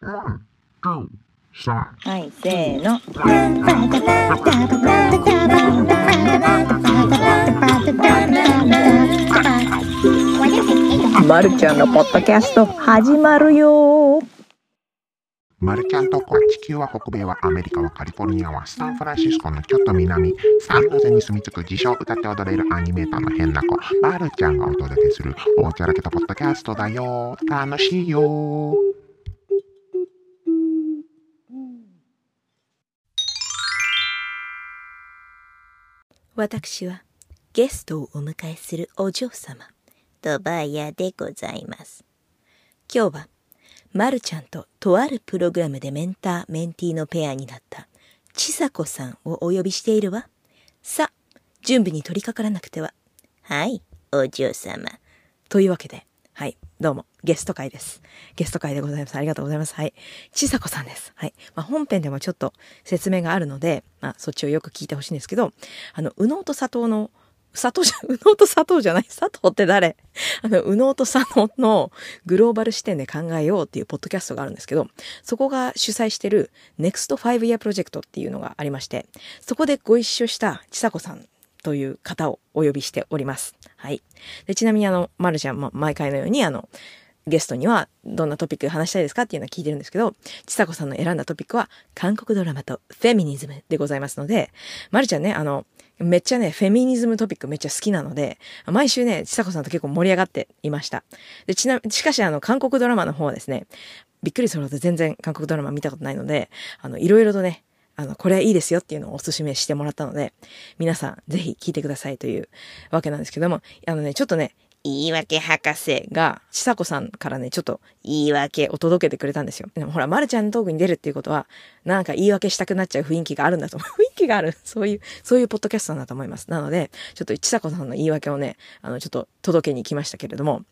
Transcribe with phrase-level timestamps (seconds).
[0.00, 0.40] は
[2.18, 3.00] い、せーの。
[11.26, 14.20] まるちゃんのポッドキャスト始まるよ。
[15.58, 23.76] マルちゃんとこは地球は北米はアメリカはカリフォルニアはサンフランシスコのちょっと南サンノゼに住み着く自称歌って踊れるアニメーターの変な子。
[24.00, 27.36] マルちゃんがお届けするおちゃらけたポッドキャストだよ。
[27.48, 28.76] 楽しいよ。
[36.38, 37.02] 私は
[37.52, 39.66] ゲストをお迎えするお嬢様
[40.22, 42.04] ドバイヤでございます
[42.94, 43.28] 今日は
[43.92, 47.88] まるちゃんととあるプログラムでメンター、メンティーのペアになった
[48.34, 50.28] ちさこさんをお呼びしているわ。
[50.80, 51.10] さ、
[51.62, 52.94] 準備に取り掛からなくては。
[53.42, 54.88] はい、お嬢様。
[55.48, 58.00] というわけで、はい、どうも、ゲスト会です。
[58.36, 59.14] ゲスト会でございます。
[59.16, 59.74] ありがとうございます。
[59.74, 59.92] はい。
[60.32, 61.12] ちさこさんです。
[61.14, 61.34] はい。
[61.54, 65.52] まあ、本編でもちょっと説明があるので、まあ、そっちをよく聞いてほしいんですけど、
[65.92, 67.10] あの、右脳と佐藤の
[67.52, 69.94] 佐藤じゃ、 右脳と佐藤じゃない佐藤って誰？
[70.40, 71.92] あの、右脳と佐藤の
[72.24, 74.88] グローバル視点で考えようっていうポッドキャストがあるんですけど、
[75.22, 76.50] そこが主催してる
[76.80, 79.04] Next 5 Year Project っていうのがありまして、
[79.42, 81.28] そこでご一緒したちさ子さん
[81.62, 83.54] という方をお呼びしております。
[83.76, 84.00] はい。
[84.46, 86.68] でちなみにあの、まるちゃんも毎回のようにあの、
[87.28, 90.14] ゲストにはどんなトピック話したいですかっていうのは聞いてるんですけど、
[90.46, 94.50] ちさ子さんの選んだトピックは韓国ドラマとフェミニズムでございますので、
[94.90, 95.66] まるちゃんね、あの、
[95.98, 101.02] めっちゃね、フェミニズムトピックめっちゃ好きなので、毎週ね、ちさ子さんと結構盛り上がっていました。
[101.46, 103.66] で、ちなみ、しかしあの、韓国ドラマの方はですね、
[104.22, 107.64] びっくりするほど全然韓国ドラマ見たことないので、あの、いろいろとね、
[107.96, 110.32] あの、これいいですよっていうのをお勧めしてもらったので、
[110.78, 112.48] 皆さんぜひ聞いてくださいという
[112.92, 114.54] わけなんですけども、あのね、ちょっとね、
[114.88, 119.68] 言い訳博士が、ちさ子さんからね、ちょっと言い訳を届けてくれたんですよ。
[119.74, 121.46] でもほら、まるちゃんのトークに出るっていうことは、
[121.84, 123.88] なんか言い訳したくなっちゃう雰囲気があるんだと思う。
[124.02, 124.56] 雰囲気がある。
[124.64, 126.50] そういう、そういうポッドキャストなんだと思います。
[126.50, 130.64] なので、ちょっとちさ子さんの言い訳をね、あの、ちょっと届けに来ましたけれども、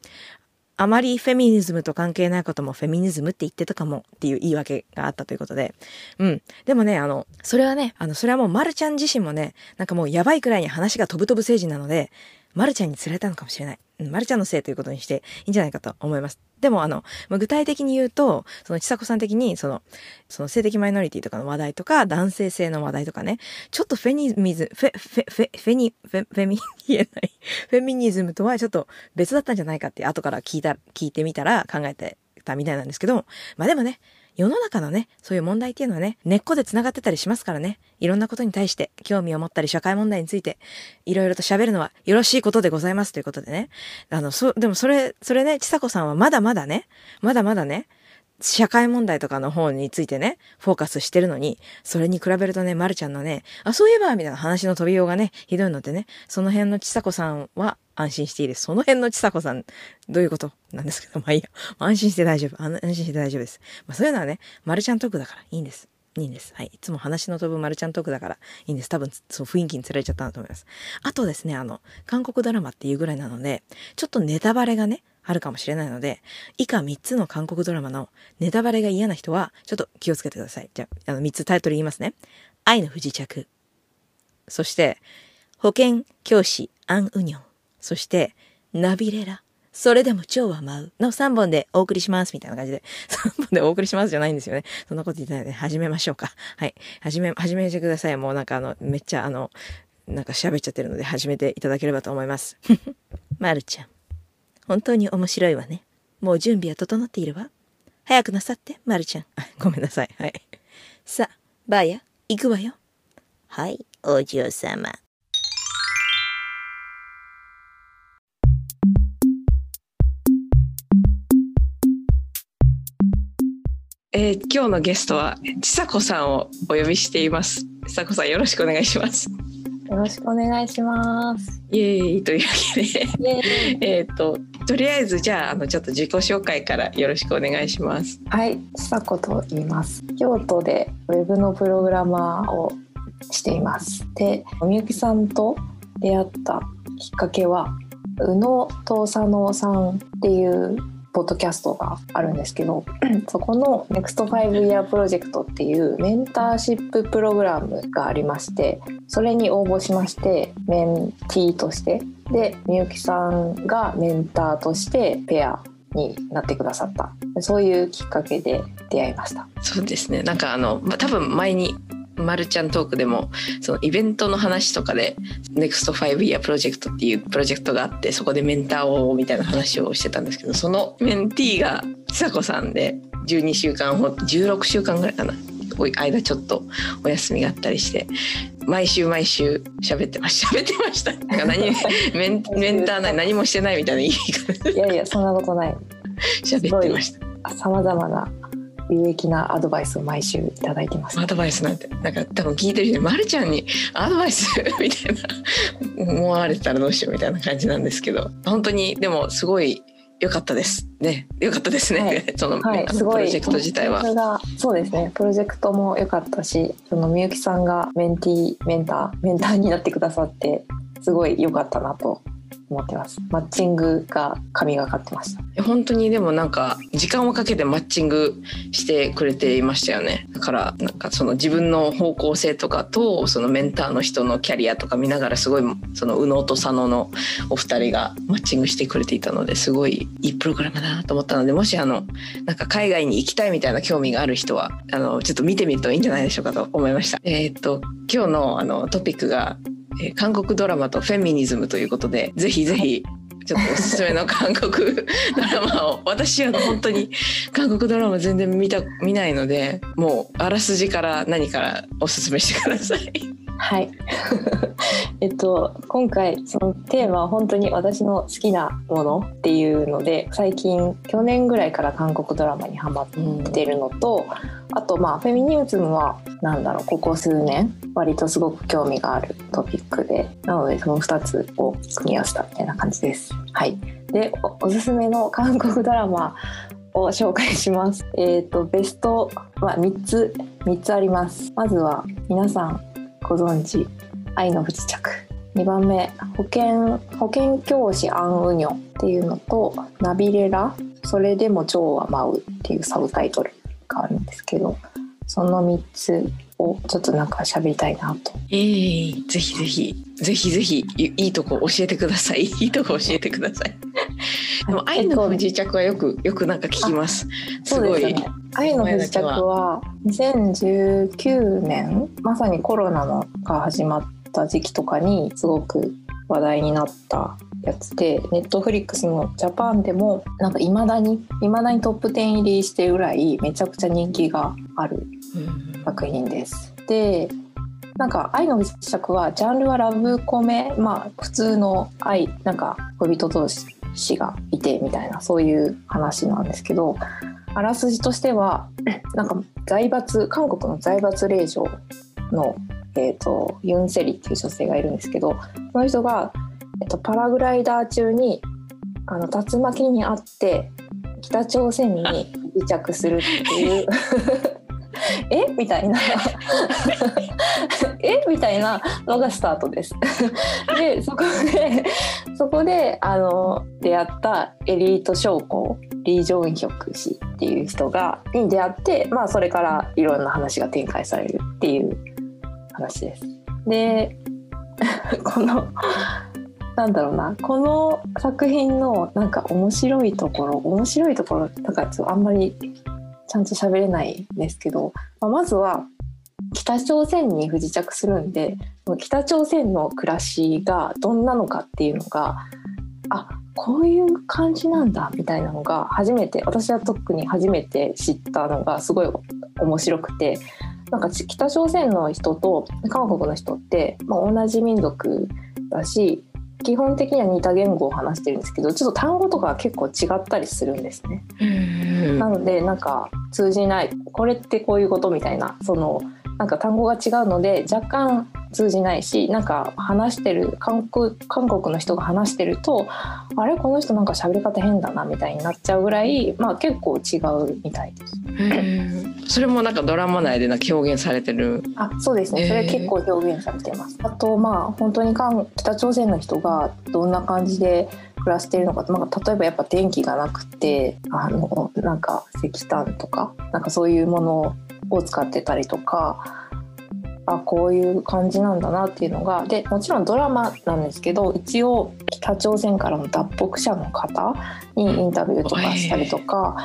[0.79, 5.75] あまりフェミニズムと関係ないこともフェミニズムって言ってたかもっていう言い訳があったということで。
[6.19, 6.43] うん。
[6.67, 12.11] でもね、あの、それはね、あの、それはもうまるちゃん自身もね、なんかもうやばいくらいに話が飛ぶ飛ぶ政治なので、
[12.57, 13.79] まるちゃんに釣られたのかもしれない。
[14.11, 16.41] まるちゃんのせいということにしていいんじゃないかと思います。
[16.61, 19.83] でも、あの、具体的に言うと、その、ちさ子さん的に、その、
[20.29, 23.39] その性的マイノリティとかの話題とか、男性性の話題とかね、
[23.71, 26.59] ちょっとフェニミズ、フェ、フェ、フェ、フェニ、フェ、フェミ、
[26.89, 27.31] 言えない。
[27.69, 33.27] フェミニズムとはちょっと別だったんじゃないかって後から聞いた、聞いてみたら考えてたみたいなんですけど、
[33.59, 34.01] まあでもね、
[34.37, 40.59] 世の中のね、そういう問題っていうのはね、根っこで繋がってたりしますからね、いろんなことに対して興味を持ったり社会問題について、
[41.07, 43.71] いろいろと喋るのはよろしいことでございますということでね。
[44.11, 46.87] あの、そ、でもそれ、それね、ちさこさんはまだまだね、
[47.23, 47.87] まだまだね、
[48.41, 58.63] 社会問題とかの方についてね、フォーカスしてるのに、それに比べるとね、まるちゃんのね、あ、そういえば、みたいな話の飛びようがね、ひどいのでね、その辺のちさこさんは安心していいです。
[58.63, 59.65] その辺のちさこさん、
[60.09, 61.49] どういうことなんですけど、まあいいや。
[61.79, 62.63] 安心して大丈夫。
[62.63, 63.61] 安心して大丈夫です。
[63.87, 65.89] まあそういうのはね、まるちゃんトークだからいいんです。
[66.21, 66.55] いいんです。
[66.55, 66.71] はい。
[66.73, 68.89] いつも話の飛ぶマルちゃんトークだからいいんです。
[68.89, 70.67] 多分、そう雰囲気に釣られちゃったなと思います。
[71.03, 73.63] あとですね、あの、韓国ドラマっていうぐらいなので、
[73.97, 76.23] ちょっとネタバレがね、あるかもしれないので、
[76.57, 78.09] 以下3つの韓国ドラマの
[78.39, 80.71] ネタバレが嫌な人は、ちょっと気をつけてください。
[80.73, 82.15] じゃあ、あの、3つタイトル言いますね。
[82.65, 83.47] 愛の不時着。
[84.49, 84.99] そして、
[85.59, 87.46] 保健教師アン・ウニョン。
[87.87, 88.35] そして、
[88.73, 89.45] ナビレラ。
[89.73, 94.65] それでも蝶は舞うの3本でお送りしますみたいな感じで、 3本でお送りしますじゃないんですよね。
[94.89, 96.35] そんなこと言ってないで、始めましょうか。
[96.57, 96.75] はい。
[97.01, 98.17] 始め、始めてください。
[98.17, 99.53] もうなんかあの、めっちゃあの、
[100.09, 102.57] なんか喋っちゃってるので始めていただければと思います。
[103.39, 103.87] まるちゃん。
[104.67, 105.85] 本当に面白いわね。
[106.21, 107.51] もう準備は整っているわ。
[108.03, 109.27] 早くなさって、まるちゃん。
[109.61, 110.11] ごめんなさい。
[110.19, 110.33] はい。
[111.05, 112.75] さあ、ばあや、行くわよ。
[113.47, 114.93] はい、お嬢様。
[124.19, 127.67] えー、今日のゲストはちさこさんをお呼びしています。
[127.87, 129.29] ちさこさんよろしくお願いします。
[129.29, 131.63] よろしくお願いします。
[131.71, 132.83] イエーイというわけ
[133.83, 138.19] でえっととりあえずじゃああのちょっと自己紹介からよろしくお願いします。
[138.31, 140.03] はい、ちさこと言います。
[140.19, 142.73] 京都でウェブのプログラマーを
[143.31, 144.03] しています。
[144.15, 145.55] で、みゆきさんと
[146.01, 146.63] 出会った
[146.99, 147.69] きっかけは
[148.21, 152.85] 宇野と佐野さんっていうポッドキャストがあるんですけど
[153.29, 165.59] そこの NEXT5 Year プロジェクトっていうメンターシッププログラムがありましてそれに応募しましてメンティーとしてでみゆきさんがメンターとしてペア
[165.95, 167.13] になってくださった。
[167.41, 169.49] そういうきっかけで出会いました。
[169.63, 170.23] そうですね。
[170.23, 171.75] なんかあの、まあ、多分前に
[172.17, 173.31] まるちゃんトークでも
[173.61, 175.17] そのイベントの話とかで
[175.55, 182.97] NEXT5 Year プロジェクトっていうプロジェクトがあってそこでメンターをみたいな話をしてたんですけどそのメンティーが久子さんで
[183.27, 185.35] 12週間ほ16週間ぐらいかな
[185.79, 186.63] 間ちょっと
[187.05, 188.07] お休みがあったりして
[188.67, 190.49] 毎週毎週喋ってました。
[190.59, 191.71] 喋ってましたなんか何
[192.15, 194.71] メンメンターな何もしてないみたいな言い方。
[194.71, 195.77] いやいやそんなことない。
[196.45, 197.51] 喋ってました。
[197.51, 198.29] さまざまな
[198.91, 205.15] 有益なアドバイスを毎週いただいてますアドバイスなんてなんか多分聞いてる人まるちゃんにアドバイスみたい
[205.97, 209.83] な 思われてたらどうしようみたいな感じなんですけど本当にでもすごい
[210.19, 211.29] 良かったですね。
[211.41, 212.01] 良かったですね。
[212.01, 214.41] はい、 その、はい、すごいプロジェクト自体は。
[214.57, 215.11] そうですね。
[215.13, 220.65] プロジェクトも良かったし、そのみゆきさんがメンティーメンターメンターになってくださって
[221.03, 222.23] すごい良かったなと
[222.69, 223.19] 思ってます。
[223.31, 225.63] マッチングが神がかってました。
[225.63, 228.35] 本当にでもなんか時間をかけてマッチング
[228.73, 230.27] してくれていましたよね。
[230.33, 235.63] だからなんかその自分の方向性とかとそのメンターの人のキャリアとか見ながらすごい
[235.95, 237.11] その右脳と左脳の
[237.51, 242.05] お二人がマッチングしてくれていたのですごいいいプログラムだなと思ったのでもしあの
[242.45, 247.19] なんか海外に行きたいみたいな興味がある人はあのちょっと見てみるといいんじゃないでしょうかと思いました。
[247.23, 247.81] えっ、と
[248.13, 249.57] 今日のあのトピックが
[250.03, 253.05] えー、韓国ドラマとフェミニズムということでぜひぜひ
[253.47, 254.95] ちょっとおすすめの韓国
[255.37, 257.11] ドラマを私は本当に
[257.53, 263.46] 韓国ドラマ全然見た見ないのでもうあらすじから何からおすすめしてください。
[263.59, 263.91] はい。
[265.21, 274.27] えっと今回そのテーマは本当に私の好きなものっていうので最近去年ぐらいから韓国ドラマにハマってるのと、
[274.71, 283.33] うん、あとまあフェミニズムはなんだろうここ数年割とすごく興味があるトピックでなのでその2つを組み合わせたみたいな感じです。
[283.53, 283.79] はい、
[284.13, 286.35] でおすすめの 韓国ドラマ
[286.93, 288.05] を紹介します。
[288.19, 290.35] えっ、ー、とベストは3つ
[290.67, 291.53] 3つあります。
[291.57, 292.96] まずは皆さん
[293.29, 293.87] ご存知
[294.37, 295.11] 愛の不時着
[295.57, 303.53] 2番目保険保険教師アン・ウニョっていうのとナビレラそれでも蝶は舞うっていうサブタイトル
[303.89, 304.77] があるんですけど
[305.27, 308.33] その3つをちょっとなんか喋りたいなと。
[308.51, 312.45] えー、ぜひぜひぜひぜひいいとこ教えてください。
[312.45, 313.77] いいとこ教えてください。
[314.67, 317.29] でも愛の不時着はよくよくなんか聞きます。
[317.65, 318.15] すごい。
[318.15, 325.95] ね、愛の不時着は2019年まさにコロナのが始まった時期とかにすごく
[326.29, 335.07] 話題になったやつでネットフリックスのジャパンでもなんかいまだにいまだにトップ10入りしてるぐらいめちゃくちゃ人気がある
[335.85, 336.75] 作品です。
[336.89, 337.29] で
[337.97, 343.76] なんか愛の不時着はジャンルはラブコメまあ普通の愛なんか恋人同士
[344.17, 346.97] がいてみたいなそういう話なんですけど
[347.55, 348.69] あらすじとしては
[349.15, 351.67] なんか財閥韓国の財閥令嬢
[352.33, 352.55] の、
[352.97, 355.37] えーと、ユン・セリっていう女性がいるんですけど
[355.73, 356.33] その人が、
[356.83, 358.43] えーと、パラグライダー中に
[359.07, 360.71] あの竜巻にあって
[361.23, 363.87] 北朝鮮に離着するっていう
[365.31, 365.47] え？
[365.57, 365.99] みたいな
[368.01, 368.25] え？
[368.29, 369.95] みたいなのがスタートです。
[370.79, 371.85] でそこで
[372.37, 381.97] そこであの出会ったエリート将校リー・ジョンヒョク氏っていう人がに出会って、まあ、それからいろんな話が展開されるっていう
[382.73, 383.23] 話です。
[383.67, 384.17] で
[385.25, 385.67] この
[386.77, 392.55] なんだろうなこの作品のなんか面白いところ面白いところなんかあんまり
[393.29, 395.85] ちゃんと喋れないですけど、まあ、まずは
[396.55, 398.57] 北朝鮮に不時着するんで
[398.99, 402.37] 北朝鮮の暮らしがどんなのかっていうのが
[403.09, 409.11] あこういう感じなんだみたいなのが初めて私は特に初めて知ったのがすごい
[409.61, 410.39] 面白くて
[410.91, 415.27] なんか北朝鮮の人と韓国の人って、まあ、同じ民族
[415.71, 416.23] だし
[416.65, 421.25] 基本的には似た言語を話してるんですけどちょっと単語とか結構違ったりするんですね。
[422.19, 426.01] なのでなんか通じないこれってこういうことみたいなその
[426.39, 439.35] なんか単語が違うので若干通じないしなんか話してる韓国韓国の人が話してるとあれこの人なんか喋り方変だなみたいになっちゃうぐらい、まあ、結構違うみたいです。
[439.35, 443.99] それもなんかドラマ内でなんか表現されてるあそうですねそれ結構表現されてます。
[444.03, 445.15] あとまあ本当に
[445.57, 447.89] 北朝鮮の人がどんな感じで
[448.27, 454.57] 暮らしているのか、まあ、例えばやっぱ電気がなくてあのなんか石炭とかなんかそういうもの
[454.91, 456.47] を使ってたりとか
[457.27, 464.35] あこういう感じなんだなっていうのがでもちろんドラマなんですけど一応北朝鮮からの脱北者の方
[464.77, 466.57] にインタビューとかしたりとか、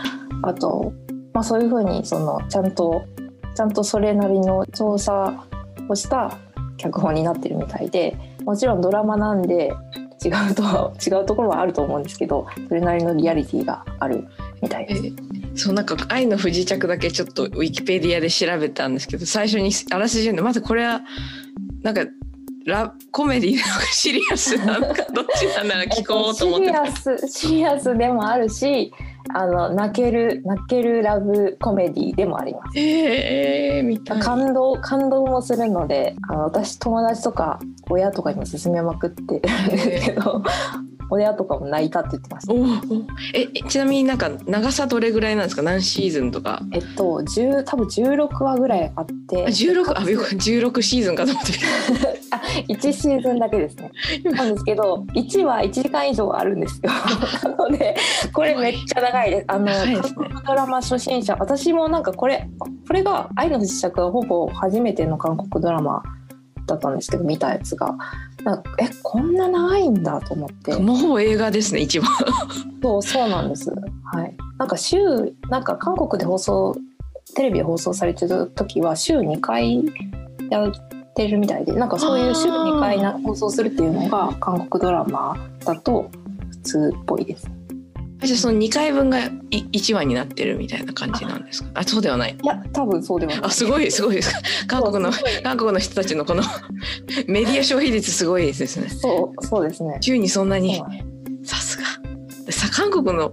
[0.44, 0.94] あと、
[1.34, 3.06] まあ、そういうふうにそのちゃんと
[3.56, 5.46] ちゃんとそれなりの調査
[5.90, 6.38] をした
[6.78, 9.74] 脚本になってるみたいでもちろんドラマなんで
[10.24, 14.28] 違うと違うところはあると思うんですけどそれなりのリアリティがある
[14.62, 15.31] みたいです。
[15.56, 21.02] そうなんか「愛の不時着」だけちょっとウィキペディアで調べたんですけど最初にあらすじ読んでまずこれは
[21.82, 22.06] なんか
[22.66, 28.94] ラコメディなのかシリアスなのかどっちなんだろう聞こうと思ってシリアスシリアスでもあるし
[29.34, 32.80] あの泣ける泣けるラブコメディでもあります。
[32.80, 34.20] えー、みたい。
[34.20, 40.44] 感動感動もするのであの私友達とか親とかにも勧めまくってるんですけど、
[41.12, 42.54] 親とかも泣いたって言ってました。
[43.34, 51.52] えちなみになんか長さどれぐらいなんですか何シーズンとかえっと10多分16話ぐらいあってあ16あよく16シーズンかと思って
[52.32, 53.92] あ1シーズンだけですね。
[54.24, 56.90] なんですけど1話1時間以上あるんですよ。
[57.44, 57.96] なので
[58.32, 59.46] これめっちゃ長いです。
[59.50, 62.50] あのね韓国ドラマ初心者私もなんかこれ
[62.88, 66.02] これが「愛の不時着」がほぼ初めての韓国ドラマ
[66.72, 67.96] だったんですけど見たやつが。
[68.44, 72.10] なんかえこんな長いんだと思ってもう映画ですね一番
[72.82, 73.70] そうそうなんです。
[73.70, 74.36] はい。
[74.58, 74.98] なんか週
[75.50, 76.76] なんか韓国で放送
[77.36, 79.86] テレビで放送されてる時は週2回
[80.50, 80.72] やっ
[81.16, 86.10] てるみたいで、なんかそういう週2回な放送するっていうのが韓国ドラマだと
[86.50, 87.48] 普通っぽいです。
[88.24, 89.32] じゃあその2回分がい
[89.72, 91.70] 1話になってるみたいな感じなんですか？
[91.74, 92.38] あそうではない。
[92.42, 93.42] いや多分そうではない。
[93.44, 94.16] あすごいすごい。
[94.16, 94.34] です
[94.68, 95.12] 韓国の
[95.44, 96.44] 韓国の人たちのこの
[97.28, 98.90] メディア消費率すごいですね。
[98.90, 99.98] そうそうですね。
[100.02, 100.82] 週にそんなに。
[101.44, 101.84] さすが。
[102.52, 103.32] さ韓国の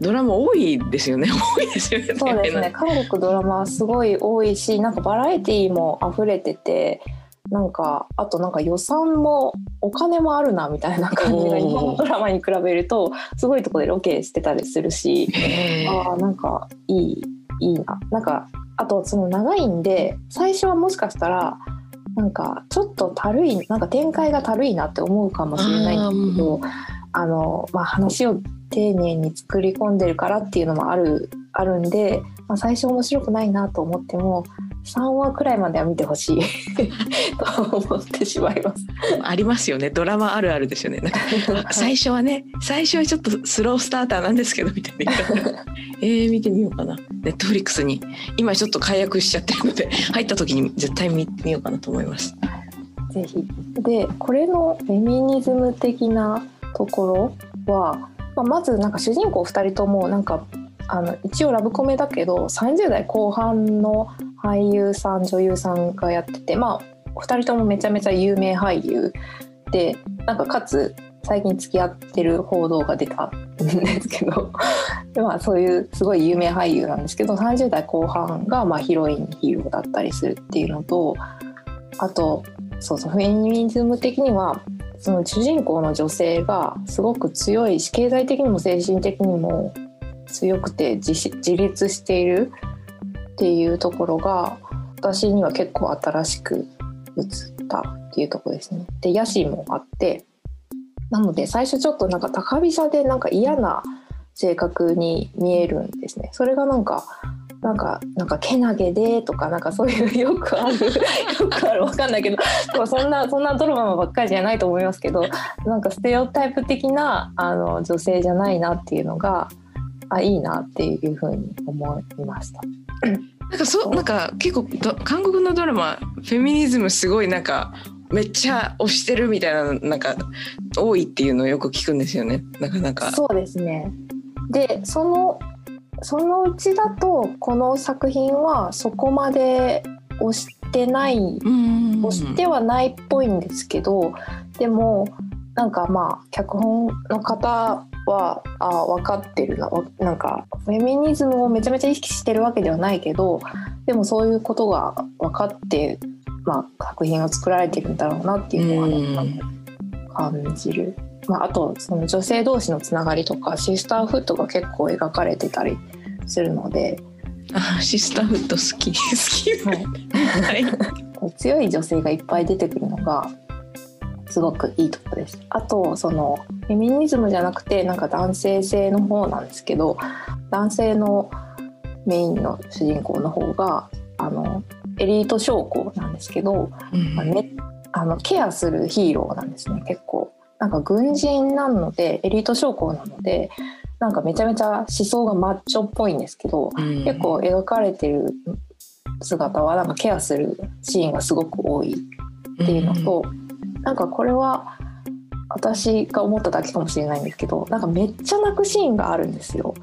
[0.00, 1.28] ドラマ多いですよね。
[1.56, 2.14] 多いですよね。
[2.18, 2.70] そうですね。
[2.74, 7.00] 韓国ドラマすごい多いし、なんかバラエティーも溢れてて。
[7.50, 15.28] なんかあとなんか予算もお金もあるなみたいな感じが日本のドラマに比べるとすごいところでロケしてたりするし
[15.88, 17.22] あなんかいい
[17.60, 17.98] いいな。
[18.10, 21.58] なんかあとその長いんで最初はもしかしたら
[22.16, 26.60] なんかちょっとたるいなんか展開がたるいなって思うかもしれないんですけど
[27.12, 34.44] あの、まあ、話を丁寧に作り込んでるからっていうのもあるあるんで、まあ、最初面白くないなと思っても
[34.84, 36.40] 3話くらいまでは見てほしい。
[37.56, 38.86] と思ってしまいます。
[39.22, 39.90] ありますよね。
[39.90, 41.02] ドラマあるあるですよね。
[41.72, 45.12] 最初はね最初はちょっとスロースターターなんですけどみたいな
[46.02, 46.96] えー、見てみようかな。
[47.22, 48.00] ネットフリックスに。
[48.36, 52.36] 今ちょっと解約しちゃってるので入った時に絶対見見ようかなと思います。
[53.10, 53.44] ぜひ。
[53.80, 56.44] でこれのフェミニズム的な
[56.74, 57.34] とこ
[57.66, 60.46] ろは、まあ、まずなんか主人公2人ともなんか
[60.88, 64.08] あの一応ラブコメだけど30代後半の
[64.40, 66.80] 俳優さん女優さんがやっててま
[67.14, 69.12] あ2人ともめちゃめちゃ有名俳優
[69.72, 74.52] でなんかかつ最近付き合ってる報道が出たんですけど
[75.12, 81.16] で、 まあ、そういうすごい有名俳優なんですけど30代後半がまあヒロインヒーローだったりするっていうのと
[81.98, 82.44] あと
[82.78, 84.60] そうそうフェミニズム的には
[84.98, 89.74] その主人公の女性がすごく強いし経済的にも精神的にも
[90.26, 92.52] 強くて自自立している
[93.32, 94.58] っていうところが
[94.96, 96.66] 私には結構新しく
[97.16, 98.86] 映ったっていうとこですね。
[99.00, 100.24] で野心もあって
[101.10, 103.82] なので最初ちょっとなんか高飛車でなんか嫌な
[104.34, 106.30] 性格に見えるんですね。
[106.32, 107.04] それがなんか
[107.62, 110.74] なんかなんかけなげでとかなんかそういうよくある
[111.40, 112.36] よくあるわかんないけど
[112.72, 115.22] でもそんなそんなドラマばっかりじゃないと思いますけど
[115.64, 119.48] なんかステレオタイプ的なあの女性じゃないなっていうのが
[120.08, 122.60] あいいなっていうふうに思いました。
[123.50, 127.72] なんかそうなんか結構ど韓国のドラマフェミニズムすごいなんか
[128.10, 130.16] めっちゃ推してるみたいななんか
[130.76, 132.42] 多いっていうのをよく聞くんですよね。
[132.60, 133.10] なかなか。
[133.12, 133.90] そうですね。
[134.50, 135.38] でその
[136.02, 139.82] そのうちだとこの作品はそこまで
[140.20, 142.04] 推してないうん。
[142.04, 144.14] 押してはないっぽいんですけど、
[144.58, 145.08] でも
[145.54, 149.68] なんかまあ脚本の方はあ分かってるな。
[149.68, 153.40] わなんかフェミニズムをめちゃめちゃ意識してるわけではないけど
[153.86, 155.98] でもそういうことが分かって、
[156.44, 159.24] まあ、作品を作られてるんだろうなっていうのは
[160.14, 160.96] 感じる。
[161.28, 165.78] まあ、あとその女性同士のつながりとかシスターフットが結構描かれてたり
[166.26, 167.00] するので、
[167.52, 168.92] あシスターフット好き。
[168.92, 169.50] 好き。
[169.64, 171.32] はい、はい。
[171.36, 173.30] 強い女性がいっぱい出てくるのが
[174.28, 175.40] すごくいいところです。
[175.50, 179.96] あとそのフェミニズムじゃなくてなんか男性性の方なんですけど
[180.50, 181.30] 男性の
[182.04, 184.62] メインの主人公の方があの
[184.98, 187.14] エリート将校なんですけど、うん。
[187.14, 187.50] まあね、
[187.92, 189.82] あのケアするヒーローなんですね。
[189.86, 193.50] 結構なんか軍人なのでエリート将校なので
[193.98, 197.04] なんかめちゃめちゃ思想がマッチョっぽいんですけど、うん。
[197.04, 198.34] 結構描かれてる
[199.22, 203.22] 姿はなんかケアするシーンがすごく多いっていうのと、
[203.80, 204.78] なんかこれは
[205.48, 209.74] 私が思っただけかもしれないんですけどなんかめっちゃ泣くシーンがあるんですよ。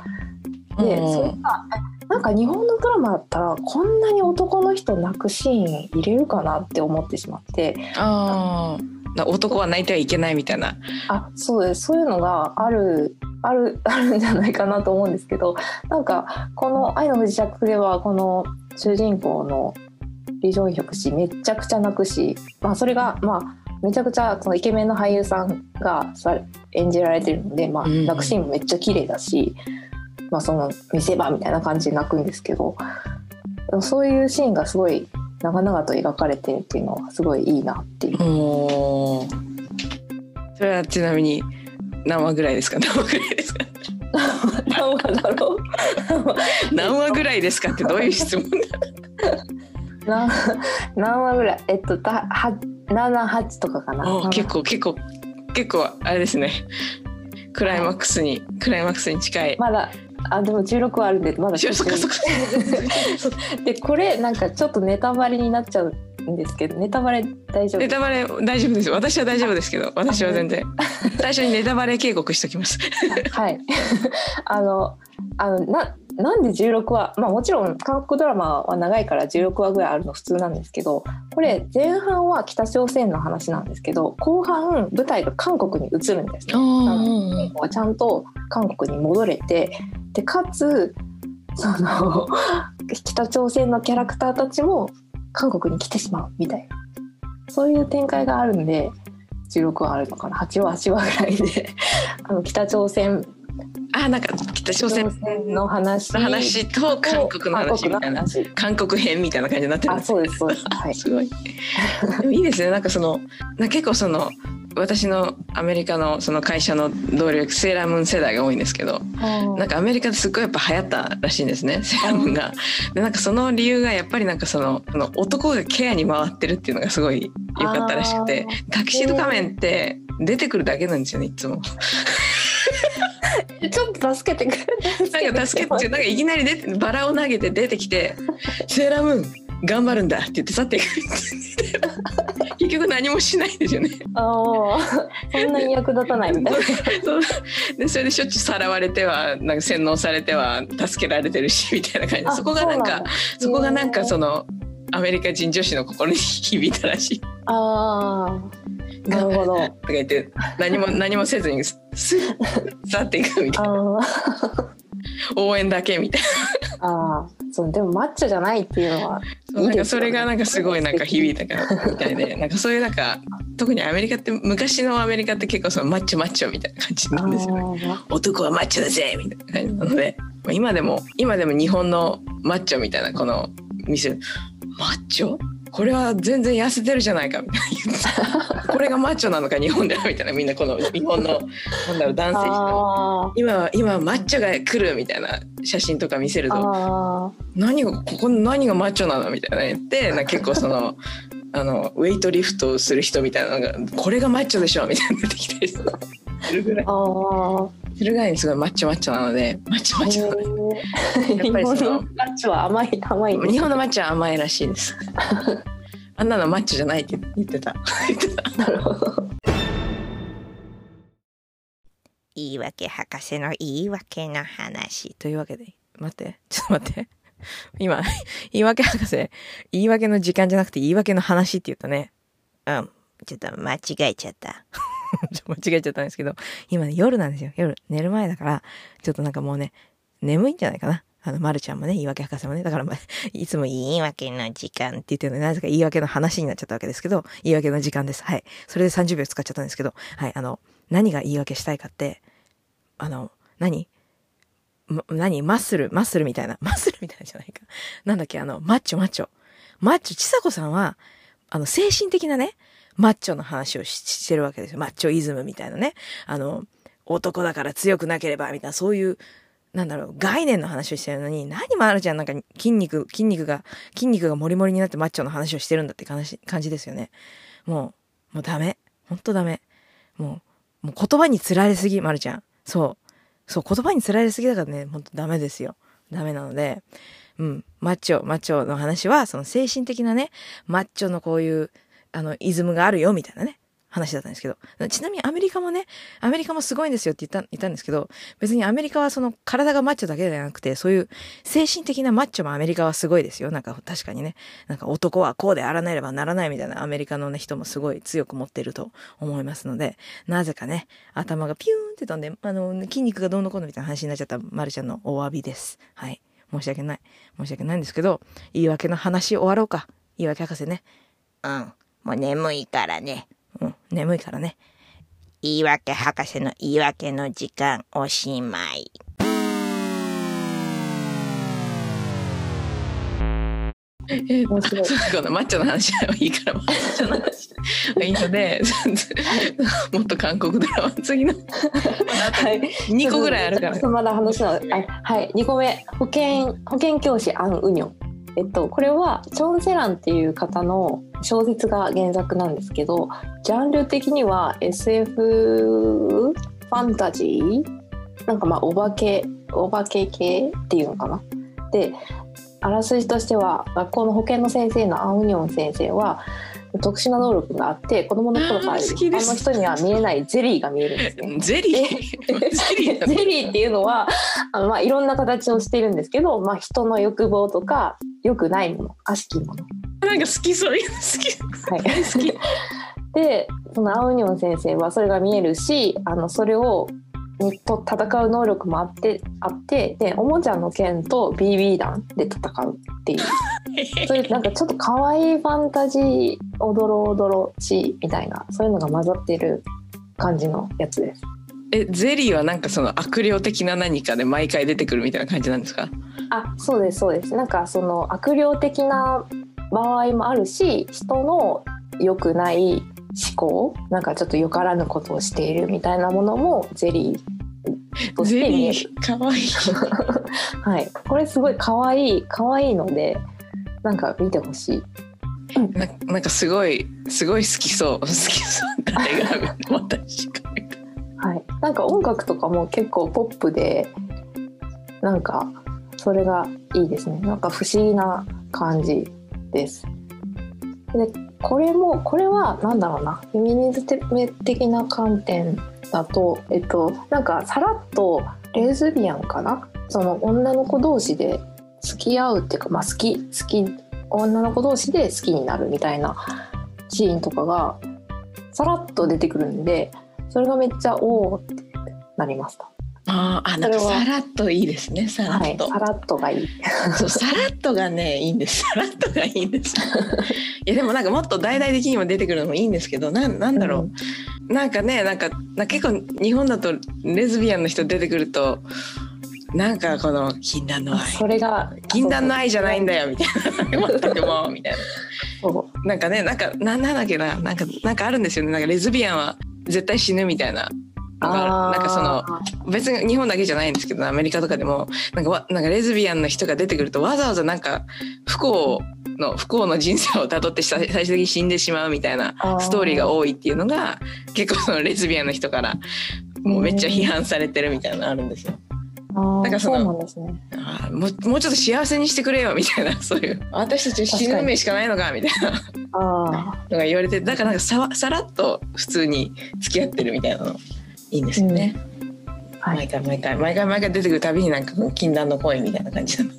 [0.78, 1.14] でうん。
[1.14, 1.66] それが
[2.10, 10.76] なんか日本のドラマだったらこんなに男の人泣くシーン入れるかなって思ってしまってああだ男は泣いてはいけないみたいな。
[11.08, 11.84] あそうです。
[11.84, 15.56] そういうのがあるある あるんじゃないかなと思うんですけど
[15.90, 18.44] なんかこの「愛の不時着」ではこの
[18.76, 19.74] 主人公の
[20.42, 23.42] リ・ジョンヒョク氏めちゃくちゃ泣くし、まあ、それがまあ
[23.82, 26.38] めちゃくちゃそのイケメンの俳優さんがさ
[26.72, 29.54] 演じられてるので、まあ、うん泣くシーンもめっちゃ綺麗だし、
[30.32, 32.76] まあ、その見せ場みたいな感じで泣くんですけど
[33.82, 35.08] そういうシーンがすごい
[35.44, 38.18] 長々と描かれてるっていうのはすごいいいなっていう。
[38.18, 39.28] そ
[40.64, 41.44] れはちなみに
[42.06, 42.80] 何話ぐらいですか？
[42.80, 43.66] 何話ぐらいですか？
[44.68, 45.58] 何話だろう？
[46.76, 48.46] 何話ぐらいですかってどういう質問
[50.06, 50.30] な
[50.96, 51.60] 何話ぐらい？
[51.68, 52.54] えっとたは
[52.88, 54.16] 78とかかな。
[54.18, 54.96] お結構結構
[55.54, 56.52] 結構あれですね。
[57.54, 59.58] クライマックスにクライマックスに近い。
[59.60, 59.90] まだ
[60.30, 61.58] あでも16話あるんでまだ
[63.66, 67.82] でこれなんかちょっとネタバレになっちゃうんですけどネタバレ大丈夫？
[67.82, 68.90] ネタバレ大丈夫です。
[68.90, 70.64] 私は大丈夫ですけど私は全然。
[71.18, 72.78] 最初にネタバレ警告しときます。
[73.32, 73.60] はい。
[74.46, 74.98] あの
[75.38, 81.04] あのななんで16話まあもちろん韓国ドラマは長いから16話ぐらいあるの普通なんですけど
[81.34, 86.54] これ前半は北朝鮮の話なんですけど後半舞台が韓国に移るんですね。
[87.56, 89.72] はちゃんと韓国に戻れて
[90.12, 90.94] でかつ
[91.56, 92.28] その
[92.94, 94.90] 北朝鮮のキャラクターたちも
[95.32, 96.84] 韓国に来てしまうみたいな。
[97.50, 98.90] そういう展開があるんで
[99.54, 100.38] 16話あるのかな。
[100.38, 101.70] 8話8話ぐらいで。
[102.24, 103.26] あの北朝鮮
[103.94, 105.12] あなんか北朝鮮
[105.48, 111.30] の話と韓国の話みたいな韓国編みたいな感じになってるんあそうですそうですはい すごい。
[112.22, 112.72] でもいいですね。
[112.72, 113.20] なんかその、
[113.58, 114.32] な結構その、
[114.76, 119.02] 私のアメリカのその会社の同僚セーラームーン世代が多いんですけど
[119.58, 122.54] なんかアメリカですっごいやっぱ流行ったらしいんですねセーラームーンが。
[122.94, 131.62] でなんかその理由がやっぱりなんかそのその男がケアに回ってるっていうのがすごい良かったらしくてタキシード仮面って出てくるだけなんですよねいつも。
[133.70, 138.16] ちょっと助けてくれなんか助けてなんかいきなり出てバラを投げて出てきて
[138.68, 140.86] 「セーラームーン頑張るんだ」って言って去っていく
[142.58, 143.90] 結局何もしないんですよね。
[144.16, 146.60] ああそんなに役立たないみたいな。
[147.78, 152.24] でそれでしょっちゅうさらわれてはなんか洗脳されては助けられてるしみたいな感じ。
[152.24, 153.04] であそこがなんか
[153.40, 154.46] そこがなんかその
[154.92, 157.22] アメリカ人女子の心に響いたらしい。
[157.48, 158.42] ああ
[159.08, 159.56] なるほど。
[159.82, 162.36] とか言って何も何もせずにスッ
[162.88, 164.00] 去っていくみたいな。
[164.00, 164.74] あ
[165.36, 166.28] 応援だけみたいな。
[166.88, 169.22] あああそうでもマッチョじゃないっていうのは
[169.54, 173.20] そうなんかそれがなんかすごいなんか響いたからみたいで なんかそういうなんか
[173.58, 177.82] 特にアメリカって昔のアメリカって結構そのマッチョマッチョみたいな感じなんですよね。
[177.88, 183.50] あ男はマッチョだぜみたいな感じなので、まあ今でも今でも日本のマッチョみたいなこの
[183.88, 184.18] 店。
[184.80, 185.38] マッチョ？
[185.74, 187.60] これは全然痩せてるじゃないかみたい
[188.58, 188.64] な。
[188.68, 191.40] これがマッチョなのか日本ではみたいなみんなこの日本の
[191.88, 200.96] なんだろう男性今は今マッチョが来るみたいな写真とか見せるとあ何がここ何がマッチョなのみたいな言ってな結構その
[201.56, 205.78] あのウェイトリフトをする人みたいなのがこれがマッチョでしょみたいなの出てきたりす
[206.52, 206.64] る。
[206.64, 210.76] ぐらいああするぐらいにすごいマッチョマッチョなのでマッチョマッチョなので
[211.46, 214.96] やっぱりその日本のマッチョは甘い甘い日本のマッチョは甘いらしいです
[216.16, 217.76] あんなのマッチョじゃないって言ってた
[218.08, 219.34] 言ってたなるほど
[222.36, 225.16] 言い訳博士の言い訳の話。
[225.20, 227.10] というわけで、待って、ちょっと待って。
[227.78, 228.02] 今、
[228.52, 229.30] 言い訳博士、
[229.72, 232.12] 言い訳の時間じゃなくて言い訳の話って言ったね。
[232.66, 232.90] うん。
[233.26, 234.66] ちょっと間違えちゃった。
[235.34, 236.36] ちょ間違えちゃったんですけど、
[236.70, 237.52] 今ね、夜なんですよ。
[237.56, 238.64] 夜、寝る前だから、
[239.02, 239.72] ちょっとなんかもうね、
[240.22, 241.04] 眠いんじゃないかな。
[241.26, 242.64] あの、まるちゃんもね、言い訳博士もね。
[242.64, 242.98] だから、まあ、
[243.32, 248.24] いつも言い訳の時間って言ってるので、なぜか言い訳の話になっちゃったわけですけど、言い訳の時間です。
[248.24, 248.44] はい。
[248.68, 250.32] それで30秒使っちゃったんですけど、はい。
[250.36, 252.22] あの、何が言い訳したいかって、
[252.98, 253.88] あの、何？
[254.88, 255.42] ま、何？
[255.42, 256.58] マッスル、マッスルみたいな。
[256.60, 257.62] マッスルみたいなじゃないか。
[258.04, 259.30] なんだっけ、あの、マッチョ、マッチョ。
[259.80, 260.98] マッチョ、ちさ子さんは、
[261.50, 262.56] あの、精神的なね、
[262.96, 264.80] マッチョの話をししてるわけですよ。
[264.80, 265.94] マッチョイズムみたいなね。
[266.26, 266.64] あの、
[267.06, 269.18] 男だから強くなければ、みたいな、そういう、
[269.74, 273.64] なんだろう、概念の話をしてるのに、何まるちゃんなんか筋肉、筋肉が、
[273.96, 277.10] 筋肉がモリモリになってマッチョの話をしてるんだって感じ感じですよね。
[277.66, 277.94] も
[278.34, 278.78] う、もうダメ。
[279.10, 279.62] ほんとダメ。
[280.18, 280.42] も
[280.84, 282.44] う、もう言葉につられすぎ、まるちゃん。
[282.66, 283.52] そう。
[283.52, 285.76] そう、言葉につられすぎだからね、ほんとダメですよ。
[286.12, 286.84] ダメなので、
[287.40, 290.30] うん、マッチョ、マッチョの話は、その精神的なね、
[290.68, 291.72] マッチョのこういう、
[292.14, 294.58] あの、イズムがあるよ、みたいなね、話だったんですけど。
[294.88, 295.86] ちなみにアメリカもね、
[296.20, 301.10] アメリカもすごいんですよって言った、言ったんですけど、別にアメリカはその体がマッチョだけじゃなくて、そういう
[301.44, 303.52] 精神的なマッチョもアメリカはすごいですよ。
[303.52, 304.36] なんか確かにね、
[304.68, 309.98] なんか男はこうであらなければならないみたいなアメリカのね、人もすごい強く持ってると思いますので、
[310.28, 315.78] なぜかね、頭がピューンって飛んで、あの、筋肉がどうのこうのみたいな話になっちゃったまるちゃんのお詫びです。
[315.94, 316.22] はい。
[316.52, 317.00] 申し訳ない。
[317.38, 318.22] 申し訳ないんですけど、
[318.54, 319.88] 言い訳の話終わろうか。
[320.18, 320.84] 言い訳博士ね。
[321.44, 321.74] うん。
[322.04, 323.28] もう眠いからね。
[323.62, 324.58] うん、眠いからね。
[325.42, 328.92] 言い訳博士の言い訳の時間おしまい。
[334.10, 334.86] え面白い。
[335.16, 337.54] このマッチョの話はいいからマッチョの話。
[337.96, 338.62] はいいので
[339.94, 341.34] もっと韓国ドラマ次の。
[341.34, 341.40] は
[342.52, 342.60] い。
[342.90, 343.90] 2個ぐらいあるから。
[343.90, 344.60] まだ話のあ
[345.04, 345.32] はい。
[345.34, 345.86] 2個目。
[345.98, 353.10] 保険保険教師アン・ウニョンえっとこれはチョン・セランっていう方の小説が原作なんですけど
[353.44, 357.64] ジャンル的には SF ファンタジー
[358.26, 361.22] なんかまあお化けお化け系っていうのかな。
[361.72, 361.94] で
[362.62, 366.24] あらすじとしては学校の保健の先生のアン・ウニョン先生は
[366.82, 371.38] 特殊な能力があって子供の頃からあの人には見えないゼリーが見えるんですね。
[371.40, 371.88] ゼリー？
[372.28, 374.08] ゼリーなの ゼリーっていうのは
[374.52, 379.66] あの、まあ、いろんな形をしているんですけど、まあ、人の欲望とか良くないもの悪しきもの。
[380.02, 380.76] なんか好きそう。
[380.76, 380.86] い。
[380.86, 381.72] うの好き。
[381.72, 382.34] はい、好き。
[383.14, 386.88] でそのアウニョン先生はそれが見えるしあのそれを
[387.40, 393.20] にと戦う能力もあってあってでおもちゃの剣と BB 弾で戦うっていう。
[394.08, 399.64] そういうなんかちょっと可愛いファンタジーおどろおどろしいみたいなそういうのが混ざってる
[400.18, 401.22] 感じのやつです。
[401.74, 405.90] えゼリーはなんかその悪霊的な何かで毎回出てくるみたいな感じなんですか？
[406.30, 407.36] あそうですそうです。
[407.36, 409.26] なんかその悪霊的な
[409.72, 411.66] 場合もあるし人の
[412.00, 418.80] 良くない思考なんかちょっとよからぬことをしているみたいなものもゼリーとしゼて見える。
[418.80, 419.40] リーかわい。
[419.40, 419.44] い
[420.64, 420.92] はい。
[421.08, 423.18] これすごい可愛い可愛いので
[423.84, 424.84] なんか見てほしい。
[425.74, 428.12] ななんかすごいすごい好きそう好き
[428.44, 430.34] そう誰が私が
[431.24, 431.44] はい。
[431.62, 433.88] なんか音楽とかも結構ポップで
[435.02, 435.50] なんか
[435.96, 437.20] それがいいですね。
[437.22, 439.10] なんか不思議な感じ
[439.52, 439.86] です。
[440.94, 441.08] で
[441.42, 443.22] これもこれはなんだろうな。
[443.32, 443.82] フェミニズ
[444.12, 445.58] ム的な観点
[445.92, 448.22] だとえっとなんかさらっと
[448.54, 449.68] レズビアンかな？
[449.88, 451.40] その女の子同士で
[451.82, 453.66] 付き合うっていうかまあ好き好き
[454.10, 456.16] 女の子同士で好きになるみたいな
[456.90, 457.80] シーンとかが
[458.52, 459.92] さらっと出てくるんで
[460.34, 461.54] それがめっちゃおおって
[462.18, 462.68] なりました。
[463.06, 466.48] あーあなんかさらっといいですねさらはい、っと、さらっとがいい。
[466.98, 468.62] そうさらっとがねいいんです。
[468.62, 469.76] さらっとがいいんです
[470.66, 473.90] いやでもなんかもっと大々的にも出てくるのもいいんですけどなんなんだろ
[474.50, 478.58] う、なんかねなんかなんか結構日本だとレズビアンの人出てくると
[479.54, 483.28] なんかこの禁断の愛それが禁断の愛じゃないんだよみたい
[483.80, 483.88] な。
[484.00, 484.80] 全くもうみたいな。
[485.86, 487.36] なんかねなんかなんなんだっけな。
[487.36, 488.52] なんかなんかあるんですよね。
[488.52, 490.70] なんかレズビアンは絶対死ぬみたいな
[491.20, 492.24] なんかその
[492.70, 497.86] 別に日本だけじゃないんですけどアメリカとかでもなんかわなんかレズビアンの人が出てくるとわざわざなんか
[498.28, 498.82] 不幸
[499.18, 504.00] の不幸の人生をたどって最 最終的に死んでしまうみたいなストーリーが多いっていうのが
[504.34, 505.76] 結構そのレズビアンの人から
[506.44, 508.54] もうめっちゃ批判されてるみたいなのあるんですよ。
[509.14, 510.36] なんかそのそうなんですね。
[510.54, 515.62] あーもうもうちょっと幸せにしてくれよみたいな そういう私たち死ぬ目しかないのかみたいな
[515.94, 520.56] あのが言われてだからなんかさわさらっと普通に付き合ってるみたいなの
[521.12, 521.76] いいんですよね。
[522.62, 522.78] あ、はい。
[522.78, 526.32] 毎回毎回毎回毎回出てくるたびになんか禁断の恋みたいな感じなの。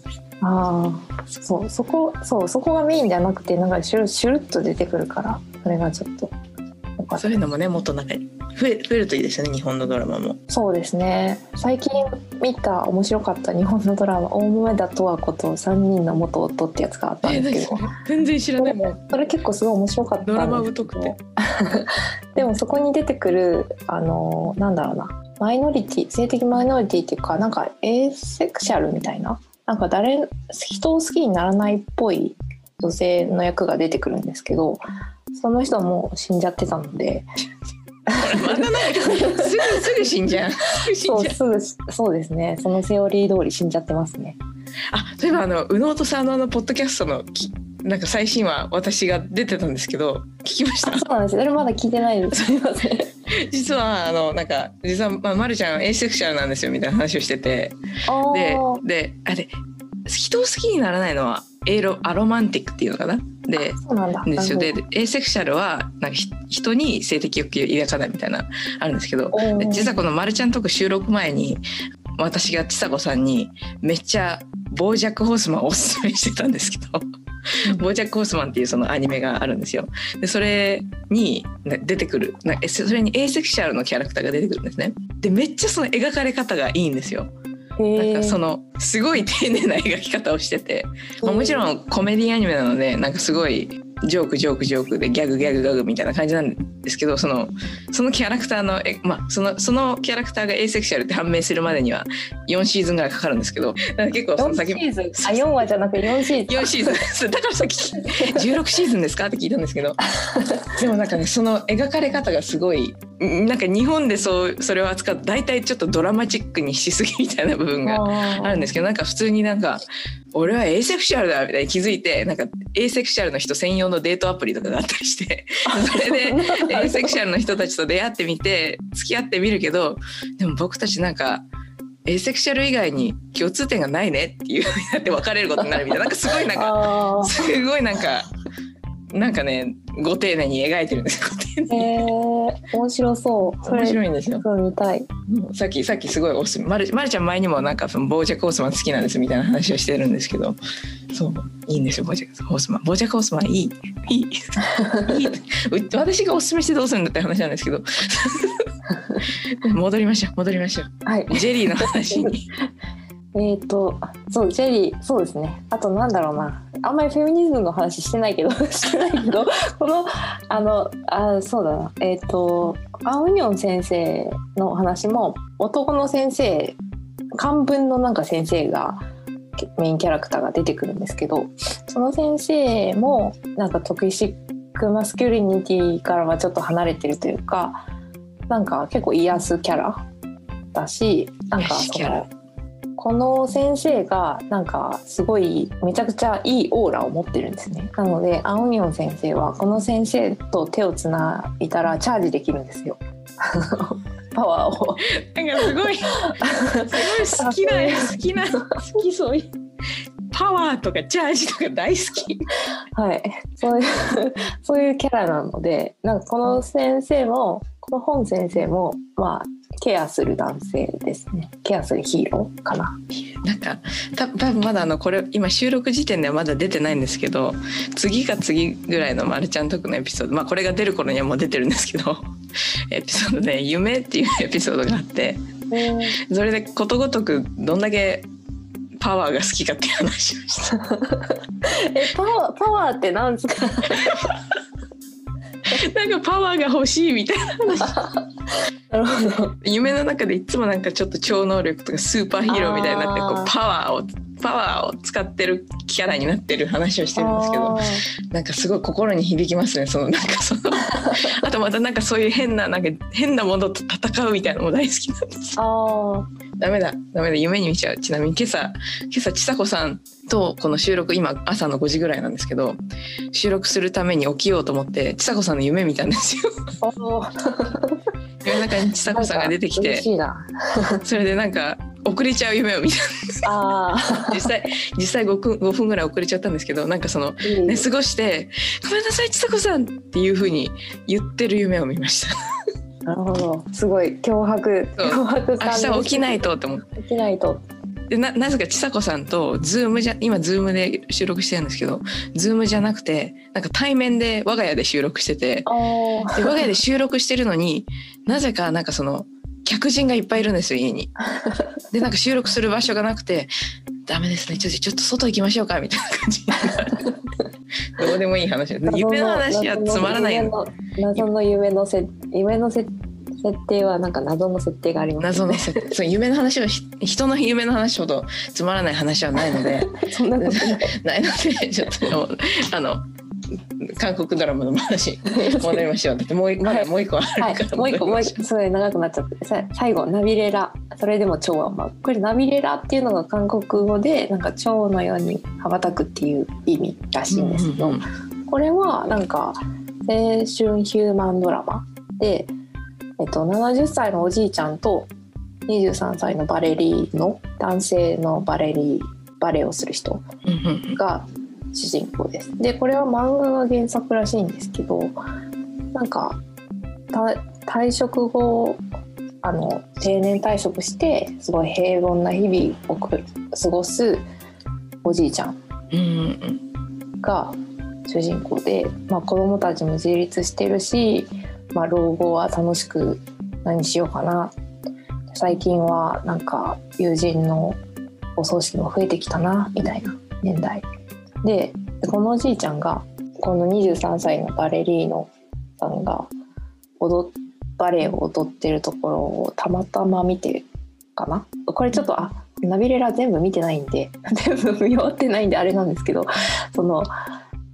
[0.47, 6.29] ああ、そう、そこ、そう、そこがメインじゃなくて、なんかシュルシュルっと出てくるから、それがちょっと。
[7.19, 8.15] そういうのもねもっとなんか
[8.59, 10.37] 増え増えるといいですよね日本のドラマも。
[10.49, 11.39] そうですね。
[11.57, 11.93] 最近
[12.41, 17.83] 見た面白かった日本のドラマ、大豆田十和子と三人の元夫ってやつがあったんですけど。
[18.07, 18.99] 全然知らない もん。
[19.11, 21.17] それ結構すごい面白かったドラマ疎くて。
[22.35, 32.37] でもそこに出てくるあのなんだろうなマイノリティ性的マイノリティっていうかなんかエーセクシャルみたいななんか誰人を好きにならないっぽい
[32.81, 34.79] 女性の役が出てくるんですけど
[35.41, 37.25] その人はもう死んじゃってたので
[38.07, 40.51] またなんかすぐすぐ死んじゃう。
[40.95, 42.57] そうすぐしそうですね。
[42.63, 44.37] そのセオリー通り死んじゃってますね。
[44.93, 50.95] あそういえばあの右脳と左脳のポッドキャストのきなんか最新話私が出てたんですけど聞きました？
[50.95, 51.37] あそうなんです。
[51.37, 52.45] それまだ聞いてないです。
[52.47, 52.99] すみません。
[53.51, 57.73] 実はあのなんか実は、まあ、まるちゃんエイセクシャルなんですよみたいな話をしてて。
[58.09, 58.87] あでー。
[58.87, 59.49] であで
[60.07, 63.19] 人を好きにならないのはエロアロマンティックっていうのかな？
[63.47, 63.73] で
[64.27, 68.49] ですよでなるエイセクシャルはなんかひ人に性的欲求を抱かないみたいな
[68.81, 69.31] あるんですけど
[69.71, 71.59] 実はこの「まるちゃんとく」収録前に
[72.19, 74.41] 私がちさ子さんにめっちゃ
[74.73, 77.01] 「ボージャック・ホースマン」をおすすめしてたんですけど
[77.77, 79.87] 「ボージャック・ホースマン」っていうそのアニメがあるんですよ。
[80.21, 84.93] でそれにな出てくるなえそれにエイセクシャルのキャラクターが出てくるんですね。
[85.21, 87.29] でめっちゃその描かれ方がいいんですよ。
[87.79, 90.85] なんかそのすごい丁寧な描き方をしてて、
[91.23, 93.69] まあ、もちろんコメディアニメなのでなんかすごい
[94.05, 97.49] ジョークジョークジョークでギャグギャグギャグみたいな感じなんですけどその
[97.93, 102.05] そのキャラクターのえ、まあ、そのそのキャラクターがエイセクシャルって判明するまでには
[102.49, 105.05] 4シーズンぐらいかかるんですけど結構その4先シーズン？
[105.05, 106.85] あ4話じゃなくて4シーズン？4シー
[107.19, 107.31] ズン。
[107.33, 109.27] だからさっき16シーズンですか？
[109.27, 109.97] って聞いたんですけど。
[110.81, 118.05] でもなんかねその描かれ方がすごいんなんか日本でそうそれを扱うと大体ちょっとドラマチックにしすぎみたいな部分が
[118.45, 119.81] あるんですすけどなんか普通になんか
[120.33, 122.45] 俺はエイセクシャルだみたいに気づいてなんか
[122.75, 125.47] エイセクシャルの人専用のデートアプリとかがあったりして
[125.93, 129.97] それでエイセクシャルの人たちと出会ってみて付き合ってみるけど
[130.39, 131.41] でも僕たちなんか
[132.07, 138.23] エイセクシャル以外に共通点がないねっていうふうになって別れることになるみたいななんかすごいなんかすごいなんか
[139.15, 141.29] なんかねご丁寧に描いてるんですよ。
[141.31, 141.85] ご丁寧に。
[141.85, 143.71] へえ面白そう。
[143.71, 144.41] 面白いんですよ。
[144.43, 145.07] そう見たい
[145.53, 150.57] さっきさっきすごいおすすめまるまるちゃん前にもなんかそのボージャック・ホースマン好きなんですみたいな話をしてるんですけど。
[151.13, 151.35] そう。
[151.69, 152.83] いいんですよボージャック・ホースマン。
[152.83, 153.71] ボージャック・ホースマンいい。
[154.11, 154.21] いい。
[154.21, 155.27] いい。
[155.31, 157.83] う私がおすすめしてどうするんだって話なんですけど。
[159.75, 161.27] 戻りましょう戻りましょはい。
[161.31, 162.49] うジェリーの話に
[163.37, 163.99] えっ、と、
[164.31, 165.65] そう、ジェリー、そうですね。
[165.71, 166.63] あと、なんだろうな。
[166.83, 169.45] あんまりフェミニズムの話してないけど、 してないけど、
[169.79, 170.05] この、
[170.49, 171.93] あの、あ、そうだな。
[172.01, 176.77] えっ、と、アウニョン先生の話も、男の先生、
[177.37, 178.99] 漢文のなんか先生が、
[179.79, 181.47] メインキャラクターが出てくるんですけど、
[181.89, 187.87] その先生も、なんか toxic masculinity からはちょっと離れてるというか、
[188.49, 190.07] なんか結構癒すキャラ
[190.73, 192.27] だし、なんかその、
[193.05, 197.91] この先生がなんかすごいめちゃくちゃいいオーラを持ってるんですね。
[197.99, 202.97] なのでアオニオン先生はこの先生と手をつないだらチャージできるんですよ。
[204.35, 204.97] パワーを。
[205.35, 205.97] なんかすごい
[207.27, 207.73] すごい好きな
[208.11, 209.37] 好きな好きそう。
[209.37, 209.53] いう
[210.33, 212.39] パワーとかチャージとか大好き。
[212.95, 213.23] はい。
[213.55, 213.87] そういう
[214.63, 219.43] そういうキャラなのでなんかこの先生もこの本先生もまあ
[219.81, 221.51] ケアする男性ですね。
[221.63, 222.97] ケアするヒーローかな。
[223.45, 223.79] なんか
[224.17, 227.55] た多分まだあのこれ今収録時点ではまだ出てないんですけど
[227.97, 230.35] 次か次ぐらいの「まるちゃんトーク」のエピソード。
[230.35, 232.17] まあこれが出る頃にはもう出てるんですけど
[232.91, 235.37] エピソードで「夢」っていうエピソードがあって
[236.33, 238.23] それでことごとくどんだけ
[239.01, 240.77] パワーが好きかっていう話をした。
[241.95, 243.55] えパワーパワーってなんですか？
[245.95, 247.45] なんかパワーが欲しいみたいな。
[248.91, 257.79] なるほど夢の中でいつもなんかちょっと超能力とかスーパーヒーローみたいになってこうパワーをパワーを使ってるキャラになってる話をしてるんですけど
[258.31, 260.61] なんかすごい心に響きますねそのなんかその
[261.43, 266.93] あとまたなんかそういう変ななんか変なものと戦うみたいなのも大好きなんですあダメだ。
[267.13, 267.37] ダメだ。
[267.37, 267.97] 夢に見ちゃう。
[267.97, 272.77] ちなみに今朝今朝ちさ子さんとこの収録今朝の5時ぐらいなんですけど
[273.33, 276.43] 収録するために起きようと思ってちさ子さんの夢見たんですよ。
[278.47, 280.03] 夜中にちさ子さんが出てきて
[281.03, 282.97] それでなんか遅れちゃう夢を見た
[283.47, 283.97] あ
[284.33, 284.63] 実際
[284.97, 287.35] 実際 5, 分5分ぐらい遅れちゃったんですけどなんかその
[287.67, 288.51] 寝過ごして
[288.85, 290.71] 「ごめんなさいちさ子さん」っていう風に
[291.07, 292.37] 言ってる夢を見ました
[293.05, 293.65] なるほど。
[293.73, 297.03] すごい脅迫脅迫感明日起きないとって思って。
[297.03, 297.61] 起きないと。
[298.09, 302.01] でななぜかちさ子さんとズームじゃ今ズームで収録してるんですけど
[302.35, 307.87] ズームじゃなくてなんか対面で我が家で収録しててで我が家で収録してるのに
[308.27, 309.25] なぜかなんかその
[309.65, 311.11] 客人がいっぱいいるんですよ家に。
[311.93, 313.49] でなんか収録する場所がなくて
[314.07, 314.59] 「ダメですね。
[314.59, 316.47] ちょちょっと外行きましょうか」みたいな感じ。
[317.99, 320.65] どうでもいい話です夢の話はつまらないの
[320.97, 322.87] 謎の夢のせ夢のせ
[323.45, 325.95] 設定はなんか謎の設定があります、ね、謎の設定。
[325.95, 329.87] そう夢の話はひ人の夢の話ほどつまらない話はないので。
[330.11, 330.79] そんなことない。
[331.05, 332.29] ないのでちょっと
[332.73, 333.03] あの
[333.99, 335.19] 韓国ドラマの話
[335.63, 336.17] 戻りましょう。
[336.17, 337.55] だってもう一まだもう一個あるはい。
[337.55, 339.45] から、もう一個もう一個 それ長くなっちゃって。
[339.45, 340.73] さ最後ナビレラ。
[340.97, 348.01] それでも蝶は舞うこれナビレラっていうのが韓国語でなんか蝶のように羽ばたくっていう意味らしいんですけど、うんうん
[348.47, 349.53] これはなんか
[350.09, 351.85] 青春ヒューマンドラマ
[352.21, 352.47] で、
[353.19, 355.09] えっと、70歳のおじいちゃんと
[355.67, 359.01] 23歳のバレリーの男性のバレリー
[359.41, 360.53] バレエをする人うん
[360.89, 361.27] うんが
[361.75, 362.41] 主人公で。
[362.41, 362.57] す。
[362.59, 364.99] でこれは漫画が原作らしいんですけど
[365.93, 366.41] なんか
[367.13, 367.21] た
[367.67, 368.77] 退職後
[369.43, 373.23] あの定年退職してすごい平凡な日々をく
[373.63, 374.19] 過ごす
[375.03, 375.57] おじいちゃん。
[377.21, 377.53] が
[378.07, 381.27] 主人公で、まあ、子供たちも自立してるし、
[381.73, 383.19] まあ、老後は楽しく
[383.65, 384.51] 何しようかな。
[385.35, 387.75] 最近はなんか友人の
[388.37, 390.83] お葬式も増えてきたなみたいな年代
[391.45, 393.03] ででこのおじいちゃんが
[393.41, 395.29] この23歳のバレリーノ
[395.79, 396.27] さんが
[397.01, 397.33] 踊っ
[397.77, 400.65] バレエを踊ってるところをたまたま見て
[401.15, 401.45] かな？
[401.67, 406.25] これちょっとあナビレラ全部見てないんで 全部見終わってないんであれなんですけど
[406.75, 407.03] その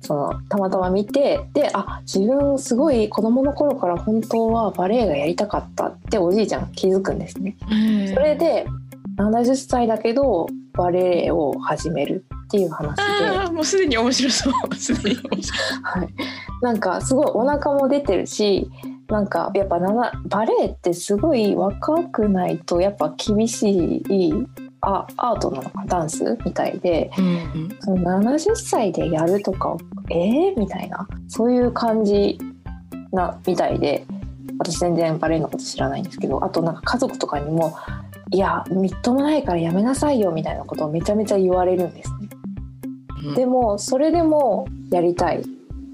[0.00, 7.56] そのたまたま見てであ自分すごい子供の頃から本当はバレエがやりたかったっておじいちゃんが気づくんですね。
[8.14, 8.66] それで
[9.18, 14.74] 70歳だけどバレエを始めるっていう話で、もうすでに面白そう。
[14.74, 16.08] すでに面白はい、
[16.60, 18.68] なんかすごいお腹も出てるし
[19.08, 24.32] なんかやっぱななバレエってすごい若くないとやっぱ厳しい
[24.80, 27.10] あアートなのかダンスみたいで。
[27.16, 27.24] い、う
[27.66, 27.78] ん。
[27.80, 29.76] その70歳でやるとか
[30.10, 31.06] えー、みたいな。
[31.28, 32.38] そういう感じ
[33.12, 34.04] なみたいで。
[34.58, 36.42] 私全然バレエのこと知らないんですけど。
[36.44, 37.76] あとなんか家族とかにも
[38.32, 42.29] 「いやみっともないからやめなさいよ」みたいなことをめちゃめちゃ言われるんですね。
[43.34, 45.44] でもそれでもやりたいっ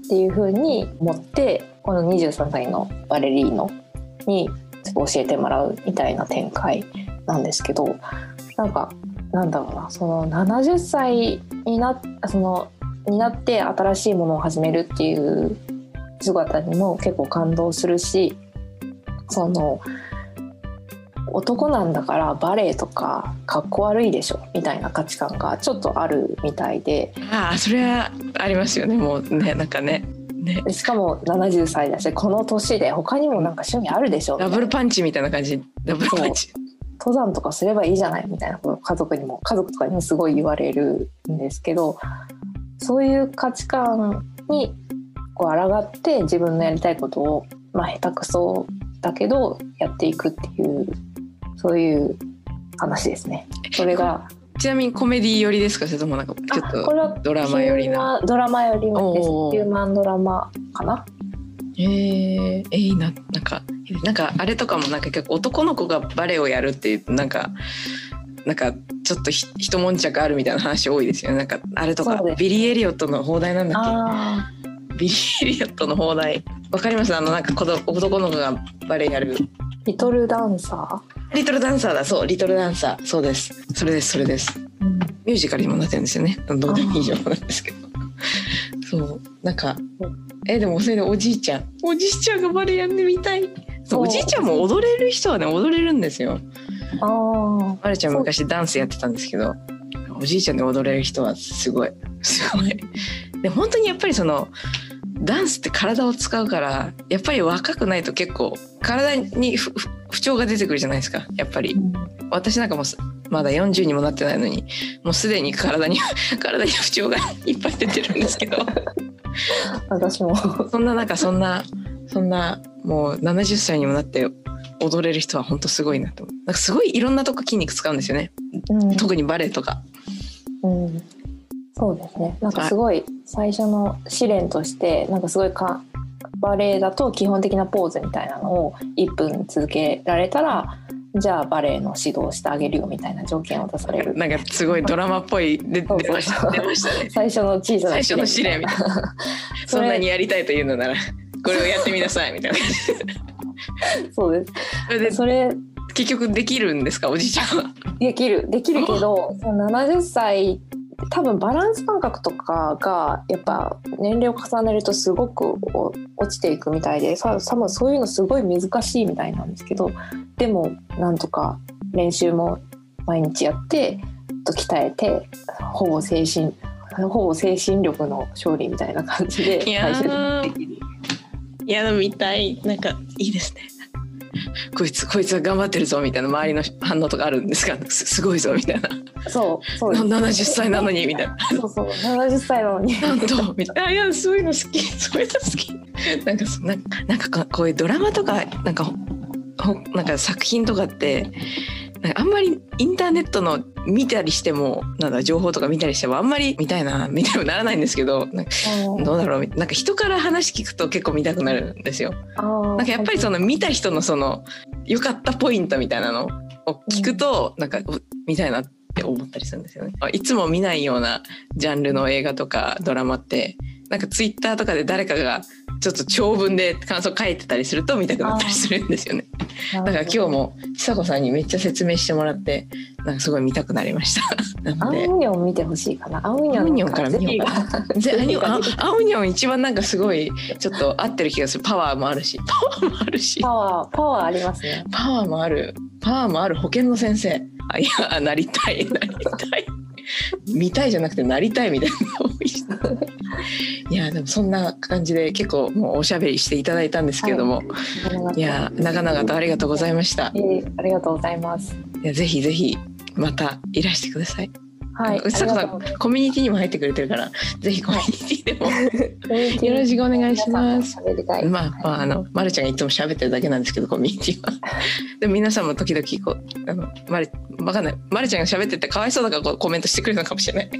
[0.09, 3.69] ていうふうに思ってこの23歳のバレリーノ
[4.25, 4.49] に
[4.95, 6.85] 教えてもらうみたいな展開
[7.25, 7.97] なんですけど
[8.55, 8.89] なんか
[9.31, 12.71] なんだろうなその70歳になその
[13.07, 15.57] になって新しいものを始めるっていう
[16.21, 18.37] 姿にも結構感動するし
[19.29, 19.79] その
[21.33, 27.13] 男なんだからバレエとかかっこ悪いでしょみたいな価値観がちょっとあるみたいで。
[27.31, 30.03] ああそれはありますよねもうねなんかね。
[30.33, 30.61] ね。
[30.61, 35.61] でしかも70歳だしこの年で他にもなんか趣味あるでしょダブルパンチみたいな感じ。
[35.83, 36.53] ダブルパンチ。
[36.99, 41.97] 登山とかすればいいじゃないみたいなことを家族にも家族とかにもすごい言われるんですけど
[42.79, 44.73] そういう価値観に
[45.35, 48.65] こう抗って自分のやりたいことを、まあ、下手くそ
[49.01, 50.87] だけどやっていくっていう
[51.57, 52.17] そういう
[52.77, 53.47] 話ですね。
[53.73, 54.27] それが。
[54.59, 55.85] ちなみにコメディ寄りですか？
[55.85, 58.19] それともなんかちょっとドラマ寄りな。
[58.25, 61.05] ドラマ寄りですヒューマンドラマかな。
[61.77, 63.61] えー、えいいななんか
[64.03, 67.51] なんかあれとかもなんか結構男の子がバレエをやるっていうなんか
[68.47, 71.37] なんかちょっとひ一悶着あるみたいな話多いですよね。
[71.37, 74.51] なんかあれとかビリー・エリオットの邦題なんだっ
[74.89, 76.43] けビリー・エリオットの邦題。
[76.71, 77.15] わかります？
[77.15, 79.47] あのなんか子ど男の子がバレエやるー
[79.87, 81.01] リトルダンサ
[81.33, 83.05] リトルダンサーだそうリトルダンサー。
[83.05, 83.53] そうです。
[83.73, 84.51] それですそれです。
[84.59, 84.99] ー、うん。
[84.99, 86.37] ミュージカルにもなってるんですよね。
[86.45, 87.77] どうでもいい情報なんですけど。
[88.89, 89.21] そう。
[89.41, 89.77] なんか
[90.45, 91.63] えでもそれでおじいちゃん。
[91.83, 93.49] おじいちゃんがバレエやってみたい。
[93.93, 96.41] おじいちゃんも踊れる人はね踊れるんですよ。
[96.99, 97.81] あー。
[97.81, 99.55] バレちゃん昔ダンスやってたんですけど
[100.19, 101.91] おじいちゃんで踊れる人はすごい。
[102.21, 102.77] すごい。
[103.41, 104.49] で本当にやっぱりその
[105.21, 111.73] ダンスって体を使うからやっぱり若くないと結構体に不調が出てくるじゃないですかやっぱり。
[111.73, 111.93] うん。
[112.29, 112.97] 私なんかもす
[113.29, 114.65] まだ40にもなってないのに
[115.03, 115.97] もうすでに体に
[116.39, 118.57] 体に不調がいっぱい出てるんですけど。
[119.89, 120.35] 私も。
[120.69, 121.63] そんな中そんな
[122.07, 124.29] そんなもう70歳にもなって
[124.81, 126.35] 踊れる人は本当すごいなと思う。
[126.45, 128.31] なんかすごいいろんなとこ筋肉使うんですよね。
[128.69, 128.95] うん。
[128.97, 129.83] 特にバレエとか。
[130.63, 131.03] うん、
[131.77, 132.37] そうですね。
[132.41, 135.81] なんかすごい最初の試練としてなんかすごいか
[136.39, 140.77] バレエだと基本的なポーズみたいなのを1分続けられたら
[141.15, 146.75] じゃあバレエの指導してあげるよみたいな条件を出されるなんかすごいドラマっぽい出ましたね
[147.09, 149.15] 最初の小さな最初の試練みたいな
[149.65, 150.95] そんなにやりたいというのなら。
[151.43, 152.57] これをやってみなさいみたいな。
[154.13, 154.53] そうです。
[154.87, 155.55] それでそれ
[155.93, 157.63] 結局できるんですかおじいちゃんは？
[157.99, 158.49] できる。
[158.49, 160.59] できるけど その70歳
[161.09, 169.91] 多分バランス感覚とかがやっぱ年齢を重ねるとすごくお落ちていくみたいでさ多分そういうのすごい難しいみたいなんですけど
[170.37, 171.59] でもなんとか
[171.91, 172.59] 練習も
[173.05, 173.99] 毎日やって
[174.45, 175.29] と鍛えて
[175.73, 176.53] ほぼ精神
[177.09, 180.09] ほぼ精神力の勝利みたいな感じで最終
[180.53, 180.79] 的に。
[181.65, 182.61] いや見たい。
[182.63, 183.76] なんかいいですね
[184.75, 188.89] こいつこいつは頑張ってるぞみたいな周りの反応とかあるんですが すすごいぞみたいな。
[189.29, 190.05] そうそうです。
[190.05, 191.37] な70歳なのにみたいな。
[191.51, 192.99] そうそう70歳なのに。
[193.01, 193.91] なんとみたいな。
[193.91, 194.81] いやそういうの好き。
[194.81, 196.25] そういうの好き。
[196.25, 198.93] なんかそなんかなんかこういうドラマとかなんかほ
[199.59, 201.31] ほなんか作品とかって
[202.15, 208.51] あんまりインターネットの見たりしてもなんだ情報とか見たりしてもあんまり見たいなみたいにもならないんですけどなんか
[209.03, 212.13] どうだろうみなんか人から話聞くと結構見たくなるんですよ。
[212.37, 214.43] なんかやっぱりその見た人のその
[214.85, 216.27] 良かったポイントみたいなの
[216.65, 219.93] を聞くとなんかお見たいなって思ったりするんですよね。
[220.11, 221.23] いつも見ないような
[221.55, 223.55] ジャンルの映画とかドラマって
[223.89, 225.41] なんかツイッターとかで誰かが
[225.79, 229.26] ちょっと長文で感想書いてたりすると見たくなったりするんですよね。
[229.73, 232.67] だから今日もちさ子さんにめっちゃ説明してもらって
[233.05, 234.21] なんかすごい見たくなりました。
[234.75, 236.25] なアウニョン見てほしいかな？
[236.25, 237.45] アンウニョンから見よ
[237.93, 241.63] ううぜアニあアウニョン一番なんかすごいちょっと合ってる気がする。
[241.63, 242.39] パワーもあるし。
[242.45, 243.41] パワーもあるし。
[243.41, 244.83] パワーパワーありますね。
[244.91, 245.73] パワーもある。
[246.01, 247.41] パワーもある保険の先生。
[247.69, 249.65] あいやなりたいなりたい。
[250.47, 251.95] 見たいじゃなくてなりたいみたいな
[252.67, 252.97] のが多
[253.89, 257.61] いやでもそんな感じで結構もうおしゃべりしていただいたんですけれども、
[258.35, 260.31] い、や長々とありがとうございました。
[260.35, 261.75] えーありがとうございます。
[262.03, 262.77] いやぜひぜひ
[263.15, 264.51] またいらしてください、
[264.97, 265.31] はいう。
[265.31, 270.97] さこさんコミュニティにも入ってくれてるからぜひコミュニティでも、ますよろしくお願いします。
[271.49, 274.53] まあ、まあ、あの、まるちゃんがいつも喋ってるだけなんですけど、コミュニティは。
[275.19, 277.29] でも皆さんも時々こう、あの、まる、
[277.59, 277.95] わかんない。
[278.09, 280.69] まるちゃんが喋っててかわいそうだからこうコメントしてくれるのかもしれない。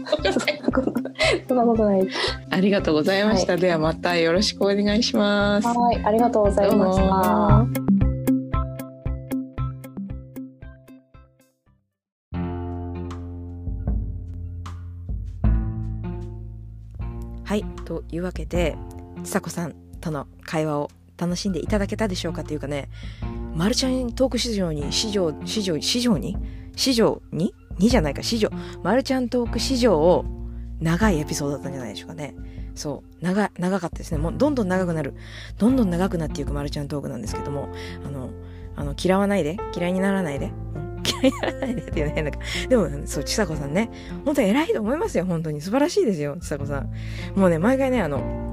[1.48, 2.08] そんなことない。
[2.50, 3.58] ありがとうございました。
[3.58, 5.68] ではまたよろしくお願いします。
[5.68, 7.87] はいありがとうございました
[17.48, 17.64] はい。
[17.86, 18.76] というわけで
[19.24, 22.90] ちさ子さんとの会話を楽しんでいただけたでしょうかというかね
[23.56, 26.36] マルちゃんトーク市場に市場市場市場に？
[26.76, 27.56] 市場に？
[27.80, 28.22] にじゃないか。
[28.22, 28.50] 市場。
[28.84, 30.26] マルちゃんトーク市場を
[30.82, 32.36] 長いエピソードだったんじゃないでしょうかね。
[32.76, 33.24] そう。
[33.24, 34.18] 長長かったですね。
[34.18, 35.14] もうどんどん長くなる。
[35.58, 37.70] どんどん長くなっていくマルちゃんトークなんですけども
[38.06, 38.30] あの
[38.76, 39.58] あの嫌わないで。
[39.74, 42.32] 嫌いにならないで、うん嫌いにならないでっていうね変な
[42.70, 43.90] でもそうちさ子さんね
[44.26, 46.92] 本当に偉いと思いますよ本当に素晴らしいですよちさ子さん
[47.36, 48.48] もうね毎回ねあの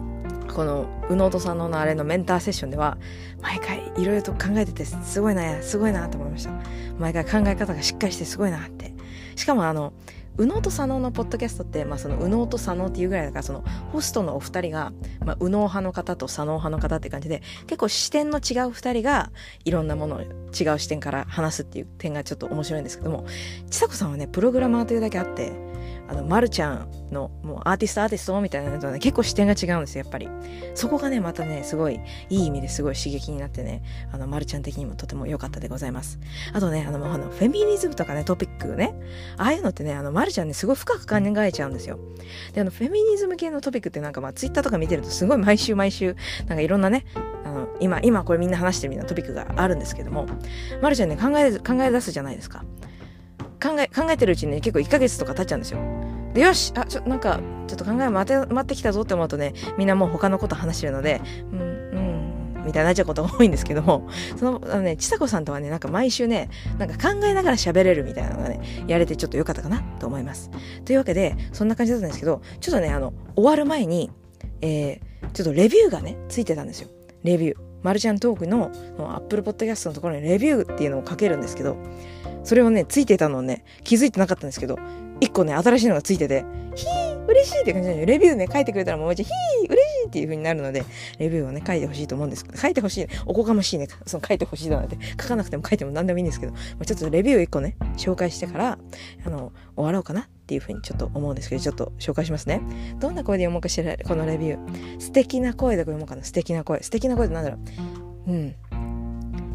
[0.55, 2.97] この宇野とさんのあれのメンターセッションでは
[3.43, 6.53] 毎回いろいろと考えててすごいなすごいなと思いました
[6.99, 8.95] 毎回考え方がしっかりしてすごいなって
[9.35, 9.93] しかもあの
[10.39, 14.93] 右脳と左脳のポッドキャストって、まあ、その右脳と左脳っていうぐらいだからそのホストのお二人が、
[15.25, 19.31] まあ、右脳派の方と左脳派の方って感じで結構視点の違う二人が
[19.65, 23.25] いろんなものを違う視点から話すっていう点がちょっと面白いんですけども
[23.71, 25.53] ちさ子さんはねプログラマーというだけあって
[26.07, 30.29] あの、まるちゃんの、もうアーティストアーティストみたいなのとはね、結構視点が違うんですよ、やっぱり。
[30.75, 33.83] そこがね、またね、すごい、いい意味ですごい刺激になってね、
[34.13, 36.19] あの、まるちゃん的にもとても良かったでございます。
[36.53, 38.95] あとね、あの、あの、フェミニズムとかね、トピックね、
[39.37, 41.99] ああいうのってね、あの、まるちゃんね、すごい深く考えちゃうんですよ。
[42.53, 47.07] で、あの、フェミニズム系のトピックってなんかまあ、ツイッターとか見てると、すごい毎週毎週、なんかいろんなね、
[47.45, 50.27] あの、今、今これみんな話してるみたいなトピックがあるんですけども、
[50.83, 52.65] まるちゃんね、考え、考え出すじゃないですか。
[53.65, 55.79] 考え、考えてるうちにね、結構1ヶ月とか経っちゃうんですよ。
[56.35, 61.63] で、よしあ、ちょ、なんか、ちょっと考え待て、待ってきたぞって思うとね、みんなもう他のこと話してるので、うん、う
[62.61, 64.07] ん、みたいになっちゃうことが多いんですけども、
[64.37, 70.51] その、あのね、ちさ子さんとはね、なんか毎週ね、なんか考えながら喋れるみたいなのがね、やれてちょっと良かったかなと思います。
[70.85, 74.11] というわけで、そんな感じだったんですけど、ちょっとね、あの、終わる前に、
[74.61, 76.89] えー、ちょっとレビューがね、ついてたんですよ。
[77.23, 77.57] レビュー。
[77.83, 81.77] マルちゃんトークのアップルポッドキャストのところにレビューっていうのを書けるんですけど、
[82.45, 84.79] それをね、ついてたのね、気づいてなかったんですけど、
[85.21, 90.85] 一個ね、新しいのがついてて、ひー、嬉しいって感じなんで、レビューね、書いてくれたらもうめっちゃ、ひー、嬉しいっていう風になるので、
[91.19, 96.53] レビューをね、書いてほしいと思うんですけど、書いてほしい、ね、おこがましいね、その書いてほしいだなんて、書かなくても書いても何でもいいんですけど、
[96.85, 98.79] ちょっとレビュー一個ね、紹介してから、
[99.25, 102.61] あの、終わろうかなっていう風にちょっと思うんですけど、ちょっと紹介しますね。
[102.99, 105.01] どんな声で読もうかしら、このレビュー。
[105.01, 106.83] 素敵な声で読もうかな、素敵な声。
[106.83, 107.59] 素敵な声ってなんだろ
[108.27, 108.33] う。
[108.33, 108.55] うん。